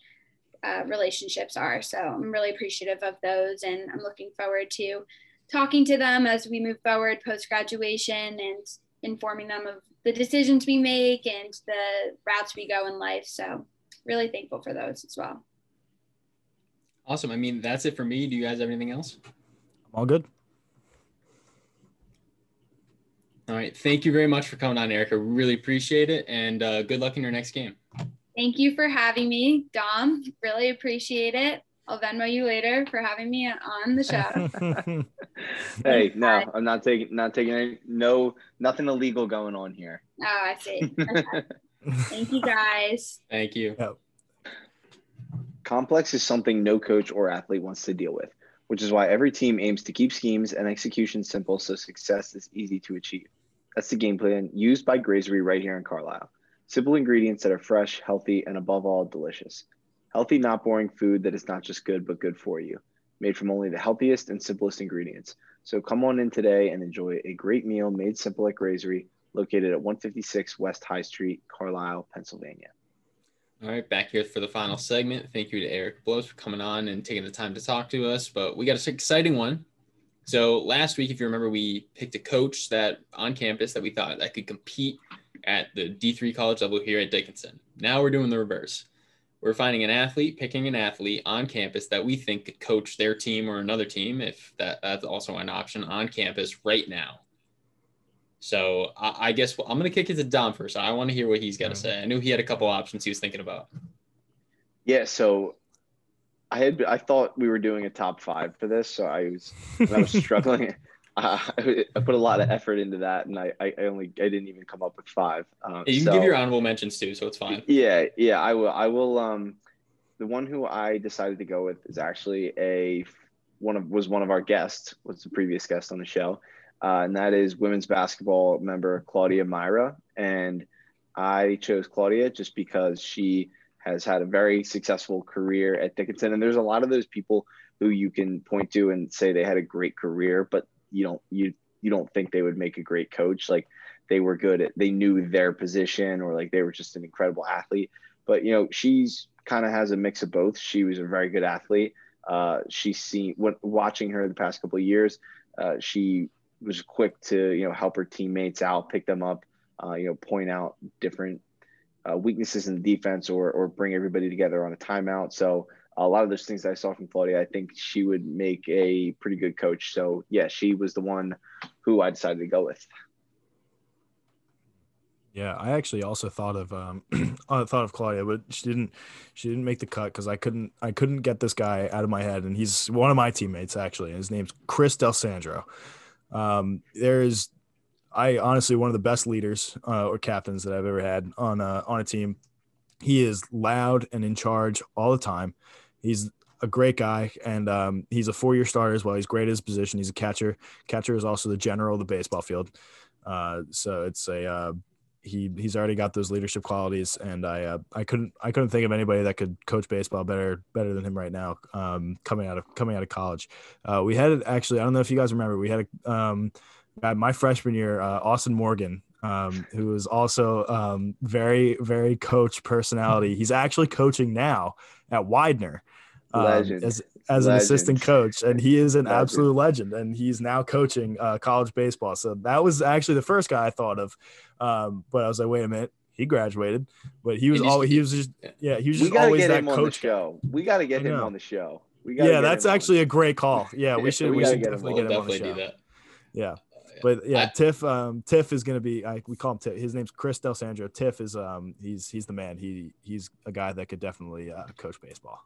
uh, 0.63 0.83
relationships 0.85 1.57
are. 1.57 1.81
So 1.81 1.97
I'm 1.97 2.31
really 2.31 2.51
appreciative 2.51 3.01
of 3.03 3.15
those, 3.23 3.63
and 3.63 3.89
I'm 3.91 3.99
looking 3.99 4.31
forward 4.37 4.69
to 4.71 5.05
talking 5.51 5.85
to 5.85 5.97
them 5.97 6.25
as 6.25 6.47
we 6.47 6.59
move 6.59 6.77
forward 6.83 7.19
post 7.25 7.49
graduation 7.49 8.39
and 8.39 8.65
informing 9.03 9.47
them 9.47 9.67
of 9.67 9.75
the 10.03 10.11
decisions 10.11 10.65
we 10.65 10.77
make 10.77 11.25
and 11.25 11.53
the 11.67 12.15
routes 12.25 12.55
we 12.55 12.67
go 12.67 12.87
in 12.87 12.99
life. 12.99 13.25
So, 13.25 13.65
really 14.05 14.29
thankful 14.29 14.61
for 14.61 14.73
those 14.73 15.05
as 15.05 15.15
well. 15.17 15.45
Awesome. 17.05 17.31
I 17.31 17.35
mean, 17.35 17.61
that's 17.61 17.85
it 17.85 17.95
for 17.95 18.05
me. 18.05 18.27
Do 18.27 18.35
you 18.35 18.43
guys 18.43 18.59
have 18.59 18.69
anything 18.69 18.91
else? 18.91 19.17
I'm 19.25 19.31
all 19.93 20.05
good. 20.05 20.25
All 23.49 23.55
right. 23.55 23.75
Thank 23.75 24.05
you 24.05 24.13
very 24.13 24.27
much 24.27 24.47
for 24.47 24.55
coming 24.55 24.77
on, 24.77 24.89
Erika. 24.89 25.17
Really 25.17 25.53
appreciate 25.53 26.09
it. 26.09 26.25
And 26.29 26.63
uh, 26.63 26.83
good 26.83 27.01
luck 27.01 27.17
in 27.17 27.23
your 27.23 27.31
next 27.31 27.51
game. 27.51 27.75
Thank 28.37 28.57
you 28.57 28.73
for 28.73 28.87
having 28.87 29.27
me, 29.27 29.65
Dom. 29.73 30.23
Really 30.41 30.69
appreciate 30.69 31.35
it. 31.35 31.61
I'll 31.87 31.99
Venmo 31.99 32.31
you 32.31 32.45
later 32.45 32.85
for 32.89 33.01
having 33.01 33.29
me 33.29 33.47
on 33.47 33.95
the 33.95 34.03
show. 34.03 35.05
hey, 35.83 36.11
no, 36.15 36.43
I'm 36.53 36.63
not 36.63 36.83
taking 36.83 37.15
not 37.15 37.33
taking 37.33 37.53
any 37.53 37.79
no 37.85 38.35
nothing 38.59 38.87
illegal 38.87 39.27
going 39.27 39.55
on 39.55 39.73
here. 39.73 40.01
Oh, 40.21 40.25
I 40.25 40.55
see. 40.59 40.93
Thank 41.89 42.31
you 42.31 42.41
guys. 42.41 43.19
Thank 43.29 43.55
you. 43.55 43.75
Yep. 43.77 43.97
Complex 45.63 46.13
is 46.13 46.23
something 46.23 46.63
no 46.63 46.79
coach 46.79 47.11
or 47.11 47.29
athlete 47.29 47.61
wants 47.61 47.83
to 47.83 47.93
deal 47.93 48.13
with, 48.13 48.29
which 48.67 48.81
is 48.81 48.91
why 48.91 49.07
every 49.07 49.31
team 49.31 49.59
aims 49.59 49.83
to 49.83 49.93
keep 49.93 50.11
schemes 50.11 50.53
and 50.53 50.67
execution 50.67 51.23
simple 51.23 51.59
so 51.59 51.75
success 51.75 52.35
is 52.35 52.49
easy 52.53 52.79
to 52.81 52.95
achieve. 52.95 53.27
That's 53.75 53.89
the 53.89 53.95
game 53.95 54.17
plan 54.17 54.49
used 54.53 54.85
by 54.85 54.99
Grazery 54.99 55.43
right 55.43 55.61
here 55.61 55.77
in 55.77 55.83
Carlisle. 55.83 56.29
Simple 56.67 56.95
ingredients 56.95 57.43
that 57.43 57.51
are 57.51 57.59
fresh, 57.59 58.01
healthy, 58.05 58.45
and 58.45 58.57
above 58.57 58.85
all, 58.85 59.05
delicious. 59.05 59.65
Healthy, 60.13 60.37
not 60.37 60.63
boring 60.63 60.89
food 60.89 61.23
that 61.23 61.33
is 61.33 61.47
not 61.47 61.63
just 61.63 61.85
good, 61.85 62.05
but 62.05 62.19
good 62.19 62.37
for 62.37 62.59
you, 62.59 62.79
made 63.23 63.37
from 63.37 63.49
only 63.49 63.69
the 63.69 63.79
healthiest 63.79 64.29
and 64.29 64.43
simplest 64.43 64.81
ingredients. 64.81 65.37
So 65.63 65.81
come 65.81 66.03
on 66.03 66.19
in 66.19 66.29
today 66.29 66.69
and 66.69 66.83
enjoy 66.83 67.21
a 67.23 67.33
great 67.33 67.65
meal 67.65 67.89
made 67.89 68.17
simple 68.17 68.49
at 68.49 68.55
Grazery, 68.55 69.05
located 69.33 69.71
at 69.71 69.81
156 69.81 70.59
West 70.59 70.83
High 70.83 71.01
Street, 71.01 71.41
Carlisle, 71.47 72.05
Pennsylvania. 72.13 72.67
All 73.63 73.69
right, 73.69 73.89
back 73.89 74.11
here 74.11 74.25
for 74.25 74.41
the 74.41 74.47
final 74.47 74.75
segment. 74.75 75.29
Thank 75.31 75.53
you 75.53 75.61
to 75.61 75.67
Eric 75.67 76.03
Bloes 76.03 76.25
for 76.27 76.35
coming 76.35 76.59
on 76.59 76.89
and 76.89 77.05
taking 77.05 77.23
the 77.23 77.31
time 77.31 77.53
to 77.53 77.65
talk 77.65 77.89
to 77.91 78.09
us. 78.09 78.27
But 78.27 78.57
we 78.57 78.65
got 78.65 78.85
an 78.85 78.93
exciting 78.93 79.37
one. 79.37 79.63
So 80.25 80.59
last 80.59 80.97
week, 80.97 81.09
if 81.09 81.19
you 81.21 81.25
remember, 81.25 81.49
we 81.49 81.87
picked 81.95 82.15
a 82.15 82.19
coach 82.19 82.67
that 82.69 82.99
on 83.13 83.33
campus 83.33 83.71
that 83.71 83.81
we 83.81 83.89
thought 83.89 84.19
that 84.19 84.33
could 84.33 84.47
compete 84.47 84.99
at 85.45 85.67
the 85.75 85.89
D3 85.89 86.35
college 86.35 86.61
level 86.61 86.81
here 86.81 86.99
at 86.99 87.09
Dickinson. 87.09 87.57
Now 87.79 88.01
we're 88.01 88.09
doing 88.09 88.29
the 88.29 88.39
reverse. 88.39 88.85
We're 89.43 89.53
finding 89.53 89.83
an 89.83 89.89
athlete, 89.89 90.37
picking 90.37 90.67
an 90.67 90.75
athlete 90.75 91.21
on 91.25 91.47
campus 91.47 91.87
that 91.87 92.03
we 92.03 92.15
think 92.15 92.45
could 92.45 92.59
coach 92.61 92.95
their 92.95 93.13
team 93.13 93.49
or 93.49 93.59
another 93.59 93.83
team, 93.83 94.21
if 94.21 94.53
that, 94.57 94.79
that's 94.81 95.03
also 95.03 95.37
an 95.37 95.49
option 95.49 95.83
on 95.83 96.07
campus 96.07 96.63
right 96.63 96.87
now. 96.87 97.19
So 98.39 98.91
I, 98.95 99.27
I 99.27 99.31
guess 99.33 99.57
I'm 99.59 99.77
going 99.77 99.83
to 99.83 99.89
kick 99.89 100.09
it 100.09 100.15
to 100.15 100.23
Dom 100.23 100.53
first. 100.53 100.77
I 100.77 100.91
want 100.91 101.09
to 101.09 101.13
hear 101.13 101.27
what 101.27 101.41
he's 101.41 101.57
got 101.57 101.67
to 101.67 101.73
mm-hmm. 101.73 101.81
say. 101.81 102.01
I 102.01 102.05
knew 102.05 102.21
he 102.21 102.29
had 102.29 102.39
a 102.39 102.43
couple 102.43 102.67
options 102.67 103.03
he 103.03 103.09
was 103.09 103.19
thinking 103.19 103.41
about. 103.41 103.67
Yeah, 104.85 105.03
so 105.05 105.55
I 106.49 106.59
had 106.59 106.83
I 106.83 106.97
thought 106.97 107.37
we 107.37 107.49
were 107.49 107.59
doing 107.59 107.85
a 107.85 107.89
top 107.89 108.21
five 108.21 108.55
for 108.57 108.67
this, 108.67 108.89
so 108.89 109.05
I 109.05 109.29
was 109.29 109.53
I 109.79 109.97
was 109.97 110.11
struggling. 110.23 110.75
Uh, 111.15 111.39
I 111.57 111.99
put 111.99 112.15
a 112.15 112.17
lot 112.17 112.41
of 112.41 112.49
effort 112.49 112.79
into 112.79 112.97
that, 112.99 113.25
and 113.25 113.37
I, 113.37 113.53
I 113.59 113.73
only 113.79 114.11
I 114.17 114.29
didn't 114.29 114.47
even 114.47 114.63
come 114.63 114.81
up 114.81 114.97
with 114.97 115.07
five. 115.07 115.45
Um, 115.63 115.83
you 115.87 115.97
can 115.97 116.05
so, 116.05 116.13
give 116.13 116.23
your 116.23 116.35
honorable 116.35 116.61
mentions 116.61 116.97
too, 116.97 117.15
so 117.15 117.27
it's 117.27 117.37
fine. 117.37 117.63
Yeah, 117.67 118.05
yeah, 118.17 118.39
I 118.39 118.53
will. 118.53 118.71
I 118.71 118.87
will. 118.87 119.19
Um, 119.19 119.55
the 120.17 120.27
one 120.27 120.45
who 120.45 120.65
I 120.65 120.97
decided 120.97 121.39
to 121.39 121.45
go 121.45 121.65
with 121.65 121.85
is 121.85 121.97
actually 121.97 122.53
a 122.57 123.05
one 123.59 123.77
of 123.77 123.89
was 123.89 124.07
one 124.07 124.23
of 124.23 124.31
our 124.31 124.41
guests, 124.41 124.95
was 125.03 125.23
the 125.23 125.29
previous 125.29 125.67
guest 125.67 125.91
on 125.91 125.99
the 125.99 126.05
show, 126.05 126.39
uh, 126.83 127.01
and 127.03 127.15
that 127.15 127.33
is 127.33 127.55
women's 127.55 127.85
basketball 127.85 128.59
member 128.59 129.03
Claudia 129.07 129.45
Myra, 129.45 129.95
and 130.15 130.65
I 131.15 131.57
chose 131.61 131.87
Claudia 131.87 132.29
just 132.29 132.55
because 132.55 133.01
she 133.01 133.51
has 133.77 134.05
had 134.05 134.21
a 134.21 134.25
very 134.25 134.63
successful 134.63 135.21
career 135.21 135.75
at 135.75 135.95
Dickinson, 135.95 136.33
and 136.33 136.41
there's 136.41 136.55
a 136.55 136.61
lot 136.61 136.83
of 136.83 136.89
those 136.89 137.05
people 137.05 137.45
who 137.79 137.89
you 137.89 138.09
can 138.09 138.39
point 138.39 138.71
to 138.71 138.91
and 138.91 139.11
say 139.11 139.33
they 139.33 139.43
had 139.43 139.57
a 139.57 139.61
great 139.61 139.95
career, 139.95 140.47
but 140.49 140.67
you 140.93 141.03
don't 141.03 141.21
you 141.29 141.53
you 141.81 141.89
don't 141.89 142.11
think 142.13 142.31
they 142.31 142.41
would 142.41 142.57
make 142.57 142.77
a 142.77 142.83
great 142.83 143.11
coach. 143.11 143.49
Like 143.49 143.67
they 144.09 144.19
were 144.19 144.37
good 144.37 144.61
at 144.61 144.71
they 144.77 144.91
knew 144.91 145.27
their 145.27 145.51
position 145.51 146.21
or 146.21 146.33
like 146.33 146.51
they 146.51 146.61
were 146.61 146.71
just 146.71 146.95
an 146.95 147.03
incredible 147.03 147.45
athlete. 147.45 147.91
But 148.25 148.45
you 148.45 148.53
know, 148.53 148.67
she's 148.71 149.27
kind 149.45 149.65
of 149.65 149.71
has 149.71 149.91
a 149.91 149.97
mix 149.97 150.23
of 150.23 150.31
both. 150.31 150.57
She 150.57 150.83
was 150.83 150.99
a 150.99 151.03
very 151.03 151.29
good 151.29 151.43
athlete. 151.43 151.93
Uh, 152.25 152.59
she's 152.69 153.03
seen 153.03 153.33
what 153.37 153.57
watching 153.61 154.11
her 154.11 154.27
the 154.27 154.33
past 154.33 154.61
couple 154.61 154.77
of 154.77 154.85
years. 154.85 155.19
Uh, 155.57 155.75
she 155.79 156.29
was 156.61 156.81
quick 156.81 157.19
to 157.21 157.51
you 157.51 157.67
know 157.67 157.73
help 157.73 157.95
her 157.97 158.05
teammates 158.05 158.61
out, 158.61 158.89
pick 158.89 159.05
them 159.05 159.21
up, 159.21 159.45
uh, 159.83 159.93
you 159.93 160.07
know, 160.07 160.15
point 160.15 160.49
out 160.49 160.75
different 161.01 161.41
uh, 162.09 162.17
weaknesses 162.17 162.67
in 162.67 162.81
the 162.81 162.95
defense 162.95 163.29
or 163.29 163.51
or 163.51 163.67
bring 163.67 163.93
everybody 163.93 164.29
together 164.29 164.65
on 164.65 164.73
a 164.73 164.77
timeout. 164.77 165.33
So 165.33 165.67
a 165.97 166.07
lot 166.07 166.23
of 166.23 166.29
those 166.29 166.45
things 166.45 166.65
I 166.65 166.73
saw 166.73 166.93
from 166.93 167.07
Claudia, 167.07 167.39
I 167.39 167.45
think 167.45 167.71
she 167.75 168.03
would 168.03 168.25
make 168.25 168.67
a 168.67 169.11
pretty 169.19 169.37
good 169.37 169.57
coach. 169.57 169.93
So 169.93 170.23
yeah, 170.29 170.47
she 170.47 170.75
was 170.75 170.93
the 170.93 171.01
one 171.01 171.35
who 171.81 172.01
I 172.01 172.09
decided 172.09 172.39
to 172.39 172.47
go 172.47 172.65
with. 172.65 172.85
Yeah, 175.33 175.55
I 175.55 175.71
actually 175.71 176.03
also 176.03 176.29
thought 176.29 176.55
of 176.55 176.71
um, 176.71 177.01
I 177.49 177.63
thought 177.63 177.83
of 177.83 177.91
Claudia, 177.91 178.23
but 178.23 178.41
she 178.49 178.67
didn't. 178.67 178.93
She 179.33 179.49
didn't 179.49 179.63
make 179.63 179.79
the 179.79 179.87
cut 179.87 180.05
because 180.05 180.27
I 180.27 180.35
couldn't. 180.35 180.73
I 180.81 180.91
couldn't 180.91 181.21
get 181.21 181.39
this 181.39 181.55
guy 181.55 181.89
out 181.91 182.03
of 182.03 182.09
my 182.09 182.21
head, 182.21 182.43
and 182.43 182.55
he's 182.55 182.89
one 182.91 183.09
of 183.09 183.15
my 183.15 183.31
teammates 183.31 183.75
actually. 183.75 184.11
His 184.11 184.29
name's 184.29 184.51
Chris 184.67 184.95
Del 184.95 185.11
Sandro. 185.11 185.65
Um, 186.31 186.81
there's, 186.93 187.49
I 188.11 188.37
honestly 188.37 188.75
one 188.75 188.89
of 188.89 188.93
the 188.93 188.99
best 188.99 189.25
leaders 189.25 189.77
uh, 189.87 190.07
or 190.07 190.17
captains 190.17 190.63
that 190.63 190.73
I've 190.73 190.85
ever 190.85 191.01
had 191.01 191.31
on 191.37 191.61
a, 191.61 191.83
on 191.87 191.99
a 191.99 192.03
team. 192.03 192.37
He 192.99 193.23
is 193.23 193.43
loud 193.51 194.07
and 194.11 194.23
in 194.23 194.35
charge 194.35 194.81
all 194.95 195.11
the 195.11 195.17
time. 195.17 195.55
He's 196.03 196.29
a 196.61 196.67
great 196.67 196.95
guy, 196.95 197.31
and 197.45 197.67
um, 197.67 198.07
he's 198.09 198.27
a 198.27 198.33
four-year 198.33 198.65
starter 198.65 198.93
as 198.93 199.03
well. 199.03 199.15
He's 199.15 199.25
great 199.25 199.43
at 199.43 199.49
his 199.49 199.61
position. 199.61 199.99
He's 199.99 200.09
a 200.09 200.13
catcher. 200.13 200.57
Catcher 200.87 201.15
is 201.15 201.25
also 201.25 201.49
the 201.49 201.57
general 201.57 201.95
of 201.95 201.99
the 201.99 202.05
baseball 202.05 202.41
field. 202.41 202.71
Uh, 203.25 203.63
so 203.71 204.03
it's 204.03 204.27
a 204.27 204.45
uh, 204.45 204.73
he 205.23 205.49
he's 205.57 205.75
already 205.75 205.95
got 205.95 206.13
those 206.13 206.31
leadership 206.31 206.63
qualities, 206.63 207.17
and 207.17 207.45
I 207.45 207.63
uh, 207.63 207.77
I 207.93 208.03
couldn't 208.03 208.33
I 208.41 208.51
couldn't 208.51 208.69
think 208.69 208.85
of 208.85 208.91
anybody 208.91 209.23
that 209.23 209.35
could 209.35 209.57
coach 209.65 209.87
baseball 209.87 210.23
better 210.23 210.61
better 210.73 210.93
than 210.93 211.05
him 211.05 211.17
right 211.17 211.31
now. 211.31 211.57
Um, 211.73 212.17
coming 212.23 212.47
out 212.47 212.57
of 212.57 212.75
coming 212.75 212.95
out 212.95 213.03
of 213.03 213.09
college, 213.09 213.49
uh, 213.85 214.01
we 214.03 214.15
had 214.15 214.43
actually 214.45 214.79
I 214.79 214.83
don't 214.83 214.93
know 214.93 214.99
if 214.99 215.11
you 215.11 215.17
guys 215.17 215.33
remember 215.33 215.57
we 215.57 215.69
had 215.69 215.87
a 216.05 216.11
um, 216.11 216.51
my 217.01 217.31
freshman 217.31 217.73
year 217.75 217.99
uh, 217.99 218.19
Austin 218.19 218.53
Morgan. 218.53 219.01
Um, 219.21 219.65
who 219.71 219.95
is 219.95 220.05
also 220.05 220.67
um, 220.67 221.15
very, 221.21 221.77
very 221.79 222.17
coach 222.17 222.61
personality. 222.61 223.35
He's 223.35 223.51
actually 223.51 223.87
coaching 223.87 224.33
now 224.33 224.75
at 225.11 225.25
Widener 225.25 225.81
um, 226.33 226.45
as 226.83 227.01
as 227.29 227.45
an 227.45 227.55
assistant 227.55 228.01
coach, 228.01 228.43
and 228.43 228.59
he 228.59 228.77
is 228.77 228.95
an 228.95 229.05
legend. 229.05 229.21
absolute 229.21 229.53
legend. 229.53 229.93
And 229.93 230.15
he's 230.15 230.41
now 230.41 230.63
coaching 230.63 231.17
uh, 231.19 231.37
college 231.37 231.73
baseball. 231.73 232.15
So 232.15 232.35
that 232.41 232.63
was 232.63 232.81
actually 232.81 233.15
the 233.15 233.21
first 233.21 233.49
guy 233.49 233.67
I 233.67 233.69
thought 233.69 233.99
of. 233.99 234.17
Um, 234.59 235.05
but 235.11 235.23
I 235.23 235.27
was 235.27 235.39
like, 235.39 235.47
wait 235.47 235.63
a 235.63 235.67
minute, 235.67 235.93
he 236.13 236.25
graduated, 236.25 236.87
but 237.23 237.37
he 237.37 237.51
was 237.51 237.61
always 237.61 237.89
he 237.89 237.99
was 237.99 238.11
just 238.11 238.31
yeah 238.59 238.79
he 238.79 238.89
was 238.89 238.99
just 238.99 239.15
always 239.15 239.47
that 239.47 239.65
coach. 239.65 239.99
show. 239.99 240.39
We 240.49 240.63
got 240.63 240.79
to 240.79 240.87
get 240.87 241.05
him 241.05 241.19
on 241.19 241.33
the 241.33 241.39
show. 241.39 241.81
We 242.03 242.15
gotta 242.15 242.31
yeah, 242.31 242.41
that's 242.41 242.65
actually 242.65 242.99
a 242.99 243.05
great 243.05 243.37
call. 243.37 243.69
Yeah, 243.73 243.97
we 243.97 244.11
should 244.11 244.31
we, 244.31 244.37
we 244.37 244.45
should 244.45 244.61
definitely 244.61 244.95
get 244.95 245.11
him 245.11 245.21
on 245.21 245.27
the 245.27 245.37
show. 245.37 245.71
Yeah. 246.33 246.55
But 247.01 247.27
yeah, 247.27 247.43
I, 247.43 247.45
Tiff, 247.47 247.83
um, 247.83 248.23
Tiff 248.25 248.53
is 248.53 248.63
gonna 248.63 248.79
be. 248.79 249.05
I, 249.05 249.21
we 249.27 249.35
call 249.35 249.51
him 249.51 249.57
Tiff. 249.57 249.75
His 249.75 249.93
name's 249.93 250.09
Chris 250.09 250.39
Sandro. 250.53 250.87
Tiff 250.87 251.19
is 251.19 251.35
um, 251.35 251.75
he's 251.81 252.07
he's 252.09 252.25
the 252.25 252.33
man. 252.33 252.57
He 252.57 252.93
he's 253.01 253.29
a 253.45 253.51
guy 253.51 253.73
that 253.73 253.87
could 253.87 253.99
definitely 253.99 254.53
uh, 254.53 254.63
coach 254.77 255.01
baseball. 255.01 255.41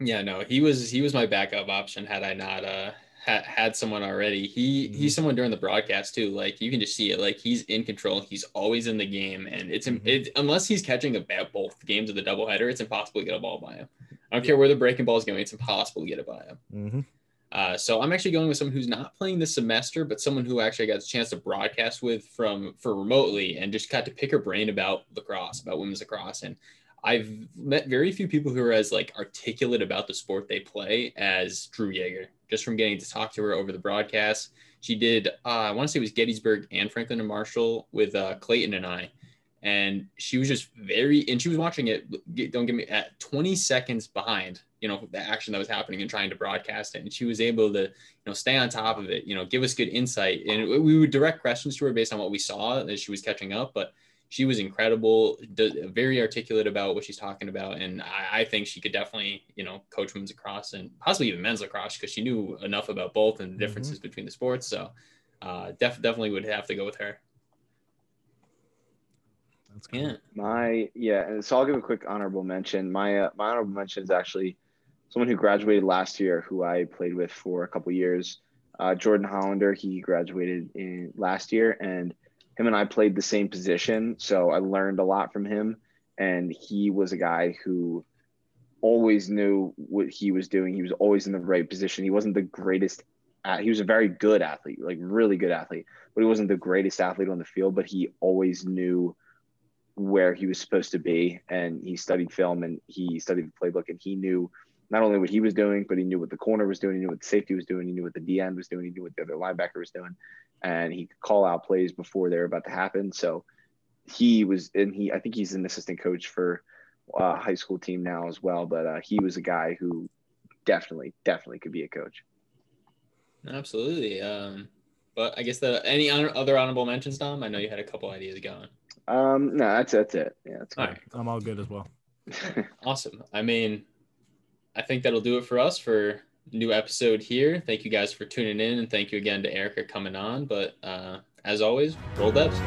Yeah, 0.00 0.22
no, 0.22 0.40
he 0.40 0.60
was 0.60 0.90
he 0.90 1.02
was 1.02 1.14
my 1.14 1.26
backup 1.26 1.68
option 1.68 2.06
had 2.06 2.22
I 2.22 2.34
not 2.34 2.64
uh 2.64 2.92
had 3.24 3.44
had 3.44 3.76
someone 3.76 4.02
already. 4.02 4.46
He 4.46 4.88
mm-hmm. 4.88 4.96
he's 4.96 5.14
someone 5.14 5.34
during 5.34 5.50
the 5.50 5.56
broadcast 5.56 6.14
too. 6.14 6.30
Like 6.30 6.60
you 6.60 6.70
can 6.70 6.80
just 6.80 6.96
see 6.96 7.10
it. 7.12 7.20
Like 7.20 7.38
he's 7.38 7.62
in 7.64 7.84
control. 7.84 8.20
He's 8.20 8.44
always 8.54 8.86
in 8.86 8.96
the 8.96 9.06
game, 9.06 9.46
and 9.46 9.70
it's 9.70 9.86
mm-hmm. 9.86 10.06
it, 10.06 10.28
unless 10.36 10.66
he's 10.66 10.82
catching 10.82 11.16
a 11.16 11.20
bat 11.20 11.52
both 11.52 11.84
games 11.86 12.08
of 12.08 12.16
the 12.16 12.22
doubleheader, 12.22 12.70
it's 12.70 12.80
impossible 12.80 13.20
to 13.20 13.26
get 13.26 13.36
a 13.36 13.40
ball 13.40 13.60
by 13.60 13.74
him. 13.74 13.88
I 14.32 14.36
don't 14.36 14.44
care 14.44 14.56
where 14.56 14.68
the 14.68 14.76
breaking 14.76 15.04
ball 15.04 15.16
is 15.16 15.24
going. 15.24 15.38
It's 15.40 15.52
impossible 15.52 16.02
to 16.02 16.08
get 16.08 16.18
it 16.18 16.26
by 16.26 16.44
him. 16.44 16.58
Mm-hmm. 16.74 17.00
Uh, 17.52 17.76
so 17.76 18.00
I'm 18.00 18.12
actually 18.12 18.30
going 18.30 18.46
with 18.46 18.56
someone 18.56 18.72
who's 18.72 18.86
not 18.86 19.16
playing 19.16 19.40
this 19.40 19.54
semester, 19.54 20.04
but 20.04 20.20
someone 20.20 20.44
who 20.44 20.60
actually 20.60 20.86
got 20.86 21.02
a 21.02 21.06
chance 21.06 21.30
to 21.30 21.36
broadcast 21.36 22.00
with 22.00 22.24
from 22.28 22.74
for 22.78 22.94
remotely 22.94 23.58
and 23.58 23.72
just 23.72 23.90
got 23.90 24.04
to 24.04 24.10
pick 24.12 24.30
her 24.30 24.38
brain 24.38 24.68
about 24.68 25.02
lacrosse, 25.16 25.60
about 25.60 25.80
women's 25.80 26.00
lacrosse, 26.00 26.42
and 26.42 26.56
I've 27.02 27.48
met 27.56 27.88
very 27.88 28.12
few 28.12 28.28
people 28.28 28.52
who 28.52 28.62
are 28.62 28.72
as 28.72 28.92
like 28.92 29.12
articulate 29.16 29.82
about 29.82 30.06
the 30.06 30.14
sport 30.14 30.48
they 30.48 30.60
play 30.60 31.12
as 31.16 31.66
Drew 31.66 31.92
Yeager. 31.92 32.26
Just 32.48 32.64
from 32.64 32.76
getting 32.76 32.98
to 32.98 33.08
talk 33.08 33.32
to 33.34 33.42
her 33.42 33.52
over 33.52 33.72
the 33.72 33.78
broadcast, 33.78 34.50
she 34.80 34.94
did. 34.96 35.28
Uh, 35.44 35.48
I 35.48 35.70
want 35.70 35.88
to 35.88 35.92
say 35.92 35.98
it 35.98 36.02
was 36.02 36.12
Gettysburg 36.12 36.66
and 36.72 36.90
Franklin 36.90 37.20
and 37.20 37.28
Marshall 37.28 37.86
with 37.92 38.14
uh, 38.14 38.34
Clayton 38.36 38.74
and 38.74 38.86
I, 38.86 39.10
and 39.62 40.06
she 40.16 40.38
was 40.38 40.48
just 40.48 40.68
very. 40.76 41.28
And 41.28 41.40
she 41.40 41.48
was 41.48 41.58
watching 41.58 41.88
it. 41.88 42.10
Don't 42.50 42.66
get 42.66 42.74
me 42.74 42.86
at 42.86 43.18
20 43.20 43.54
seconds 43.54 44.06
behind. 44.06 44.62
You 44.80 44.88
know 44.88 45.06
the 45.12 45.18
action 45.18 45.52
that 45.52 45.58
was 45.58 45.68
happening 45.68 46.00
and 46.00 46.08
trying 46.08 46.30
to 46.30 46.36
broadcast 46.36 46.96
it, 46.96 47.02
and 47.02 47.12
she 47.12 47.26
was 47.26 47.40
able 47.40 47.72
to 47.74 47.82
you 47.82 48.26
know 48.26 48.32
stay 48.32 48.56
on 48.56 48.68
top 48.68 48.98
of 48.98 49.10
it. 49.10 49.24
You 49.24 49.34
know, 49.34 49.44
give 49.44 49.62
us 49.62 49.74
good 49.74 49.88
insight, 49.88 50.46
and 50.46 50.68
we 50.68 50.98
would 50.98 51.10
direct 51.10 51.40
questions 51.40 51.76
to 51.76 51.84
her 51.84 51.92
based 51.92 52.12
on 52.12 52.18
what 52.18 52.30
we 52.30 52.38
saw 52.38 52.82
as 52.84 53.00
she 53.00 53.10
was 53.10 53.20
catching 53.20 53.52
up, 53.52 53.72
but 53.74 53.92
she 54.30 54.44
was 54.44 54.60
incredible, 54.60 55.38
very 55.56 56.20
articulate 56.20 56.68
about 56.68 56.94
what 56.94 57.04
she's 57.04 57.16
talking 57.16 57.48
about, 57.48 57.78
and 57.78 58.00
I, 58.00 58.40
I, 58.40 58.44
think 58.44 58.68
she 58.68 58.80
could 58.80 58.92
definitely, 58.92 59.42
you 59.56 59.64
know, 59.64 59.82
coach 59.90 60.14
women's 60.14 60.30
lacrosse 60.30 60.72
and 60.72 60.96
possibly 61.00 61.28
even 61.28 61.42
men's 61.42 61.60
lacrosse 61.60 61.96
because 61.96 62.12
she 62.12 62.22
knew 62.22 62.56
enough 62.62 62.88
about 62.88 63.12
both 63.12 63.40
and 63.40 63.48
the 63.48 63.54
mm-hmm. 63.54 63.58
differences 63.58 63.98
mm-hmm. 63.98 64.06
between 64.06 64.26
the 64.26 64.30
sports. 64.30 64.68
So, 64.68 64.92
uh, 65.42 65.72
def- 65.80 66.00
definitely 66.00 66.30
would 66.30 66.44
have 66.44 66.68
to 66.68 66.76
go 66.76 66.84
with 66.84 66.94
her. 66.96 67.18
That's 69.74 69.88
cool. 69.88 70.00
Yeah. 70.00 70.12
My 70.36 70.88
yeah, 70.94 71.26
and 71.26 71.44
so 71.44 71.58
I'll 71.58 71.66
give 71.66 71.76
a 71.76 71.80
quick 71.80 72.04
honorable 72.06 72.44
mention. 72.44 72.90
My 72.90 73.18
uh, 73.18 73.30
my 73.36 73.50
honorable 73.50 73.72
mention 73.72 74.04
is 74.04 74.10
actually 74.10 74.56
someone 75.08 75.28
who 75.28 75.34
graduated 75.34 75.82
last 75.82 76.20
year, 76.20 76.42
who 76.42 76.62
I 76.62 76.84
played 76.84 77.14
with 77.14 77.32
for 77.32 77.64
a 77.64 77.68
couple 77.68 77.90
years. 77.90 78.38
Uh, 78.78 78.94
Jordan 78.94 79.26
Hollander, 79.26 79.72
he 79.72 80.00
graduated 80.00 80.70
in 80.76 81.12
last 81.16 81.50
year, 81.50 81.76
and 81.80 82.14
him 82.56 82.66
and 82.66 82.76
I 82.76 82.84
played 82.84 83.14
the 83.14 83.22
same 83.22 83.48
position, 83.48 84.16
so 84.18 84.50
I 84.50 84.58
learned 84.58 84.98
a 84.98 85.04
lot 85.04 85.32
from 85.32 85.44
him. 85.44 85.76
And 86.18 86.52
he 86.52 86.90
was 86.90 87.12
a 87.12 87.16
guy 87.16 87.56
who 87.64 88.04
always 88.82 89.30
knew 89.30 89.72
what 89.76 90.08
he 90.08 90.32
was 90.32 90.48
doing. 90.48 90.74
He 90.74 90.82
was 90.82 90.92
always 90.92 91.26
in 91.26 91.32
the 91.32 91.38
right 91.38 91.68
position. 91.68 92.04
He 92.04 92.10
wasn't 92.10 92.34
the 92.34 92.42
greatest. 92.42 93.02
He 93.60 93.70
was 93.70 93.80
a 93.80 93.84
very 93.84 94.08
good 94.08 94.42
athlete, 94.42 94.80
like 94.82 94.98
really 95.00 95.38
good 95.38 95.50
athlete, 95.50 95.86
but 96.14 96.20
he 96.20 96.26
wasn't 96.26 96.48
the 96.48 96.56
greatest 96.56 97.00
athlete 97.00 97.30
on 97.30 97.38
the 97.38 97.44
field. 97.44 97.74
But 97.74 97.86
he 97.86 98.10
always 98.20 98.66
knew 98.66 99.16
where 99.94 100.34
he 100.34 100.46
was 100.46 100.58
supposed 100.58 100.92
to 100.92 100.98
be, 100.98 101.40
and 101.48 101.82
he 101.82 101.96
studied 101.96 102.32
film 102.32 102.62
and 102.62 102.80
he 102.86 103.18
studied 103.18 103.46
the 103.48 103.52
playbook, 103.66 103.88
and 103.88 103.98
he 104.02 104.14
knew 104.14 104.50
not 104.90 105.02
only 105.02 105.18
what 105.18 105.30
he 105.30 105.40
was 105.40 105.54
doing, 105.54 105.86
but 105.88 105.98
he 105.98 106.04
knew 106.04 106.18
what 106.18 106.30
the 106.30 106.36
corner 106.36 106.66
was 106.66 106.78
doing, 106.78 106.96
he 106.96 107.00
knew 107.00 107.08
what 107.08 107.20
the 107.20 107.26
safety 107.26 107.54
was 107.54 107.64
doing, 107.64 107.86
he 107.86 107.92
knew 107.92 108.02
what 108.02 108.14
the 108.14 108.20
D 108.20 108.40
end 108.40 108.56
was 108.56 108.68
doing, 108.68 108.84
he 108.86 108.90
knew 108.90 109.02
what 109.02 109.14
the 109.16 109.22
other 109.22 109.34
linebacker 109.34 109.78
was 109.78 109.90
doing 109.90 110.16
and 110.62 110.92
he 110.92 111.06
could 111.06 111.20
call 111.20 111.44
out 111.44 111.66
plays 111.66 111.92
before 111.92 112.30
they're 112.30 112.44
about 112.44 112.64
to 112.64 112.70
happen. 112.70 113.12
So 113.12 113.44
he 114.04 114.44
was, 114.44 114.70
and 114.74 114.94
he, 114.94 115.12
I 115.12 115.18
think 115.18 115.34
he's 115.34 115.54
an 115.54 115.64
assistant 115.64 116.00
coach 116.00 116.28
for 116.28 116.62
a 117.14 117.36
high 117.36 117.54
school 117.54 117.78
team 117.78 118.02
now 118.02 118.28
as 118.28 118.42
well. 118.42 118.66
But 118.66 118.86
uh, 118.86 119.00
he 119.02 119.18
was 119.20 119.36
a 119.36 119.40
guy 119.40 119.76
who 119.78 120.08
definitely, 120.64 121.14
definitely 121.24 121.60
could 121.60 121.72
be 121.72 121.84
a 121.84 121.88
coach. 121.88 122.24
Absolutely. 123.48 124.20
Um, 124.20 124.68
but 125.14 125.38
I 125.38 125.42
guess 125.42 125.58
the 125.58 125.84
any 125.84 126.10
other 126.10 126.58
honorable 126.58 126.84
mentions, 126.84 127.18
Dom? 127.18 127.42
I 127.42 127.48
know 127.48 127.58
you 127.58 127.70
had 127.70 127.78
a 127.78 127.84
couple 127.84 128.10
ideas 128.10 128.38
going. 128.40 128.68
Um, 129.08 129.56
no, 129.56 129.66
that's 129.66 129.92
that's 129.92 130.14
it. 130.14 130.36
Yeah, 130.46 130.58
that's 130.60 130.78
all 130.78 130.86
right. 130.86 130.98
I'm 131.12 131.26
all 131.26 131.40
good 131.40 131.58
as 131.58 131.68
well. 131.68 131.88
awesome. 132.84 133.22
I 133.32 133.42
mean, 133.42 133.84
I 134.76 134.82
think 134.82 135.02
that'll 135.02 135.20
do 135.20 135.38
it 135.38 135.44
for 135.44 135.58
us 135.58 135.78
for 135.78 136.22
new 136.52 136.72
episode 136.72 137.22
here. 137.22 137.62
Thank 137.64 137.84
you 137.84 137.90
guys 137.90 138.12
for 138.12 138.24
tuning 138.24 138.60
in, 138.60 138.78
and 138.78 138.90
thank 138.90 139.12
you 139.12 139.18
again 139.18 139.42
to 139.42 139.52
Erika 139.52 139.84
coming 139.84 140.16
on. 140.16 140.44
But 140.44 140.76
uh, 140.82 141.18
as 141.44 141.60
always, 141.60 141.96
roll 142.16 142.32
dubs. 142.32 142.58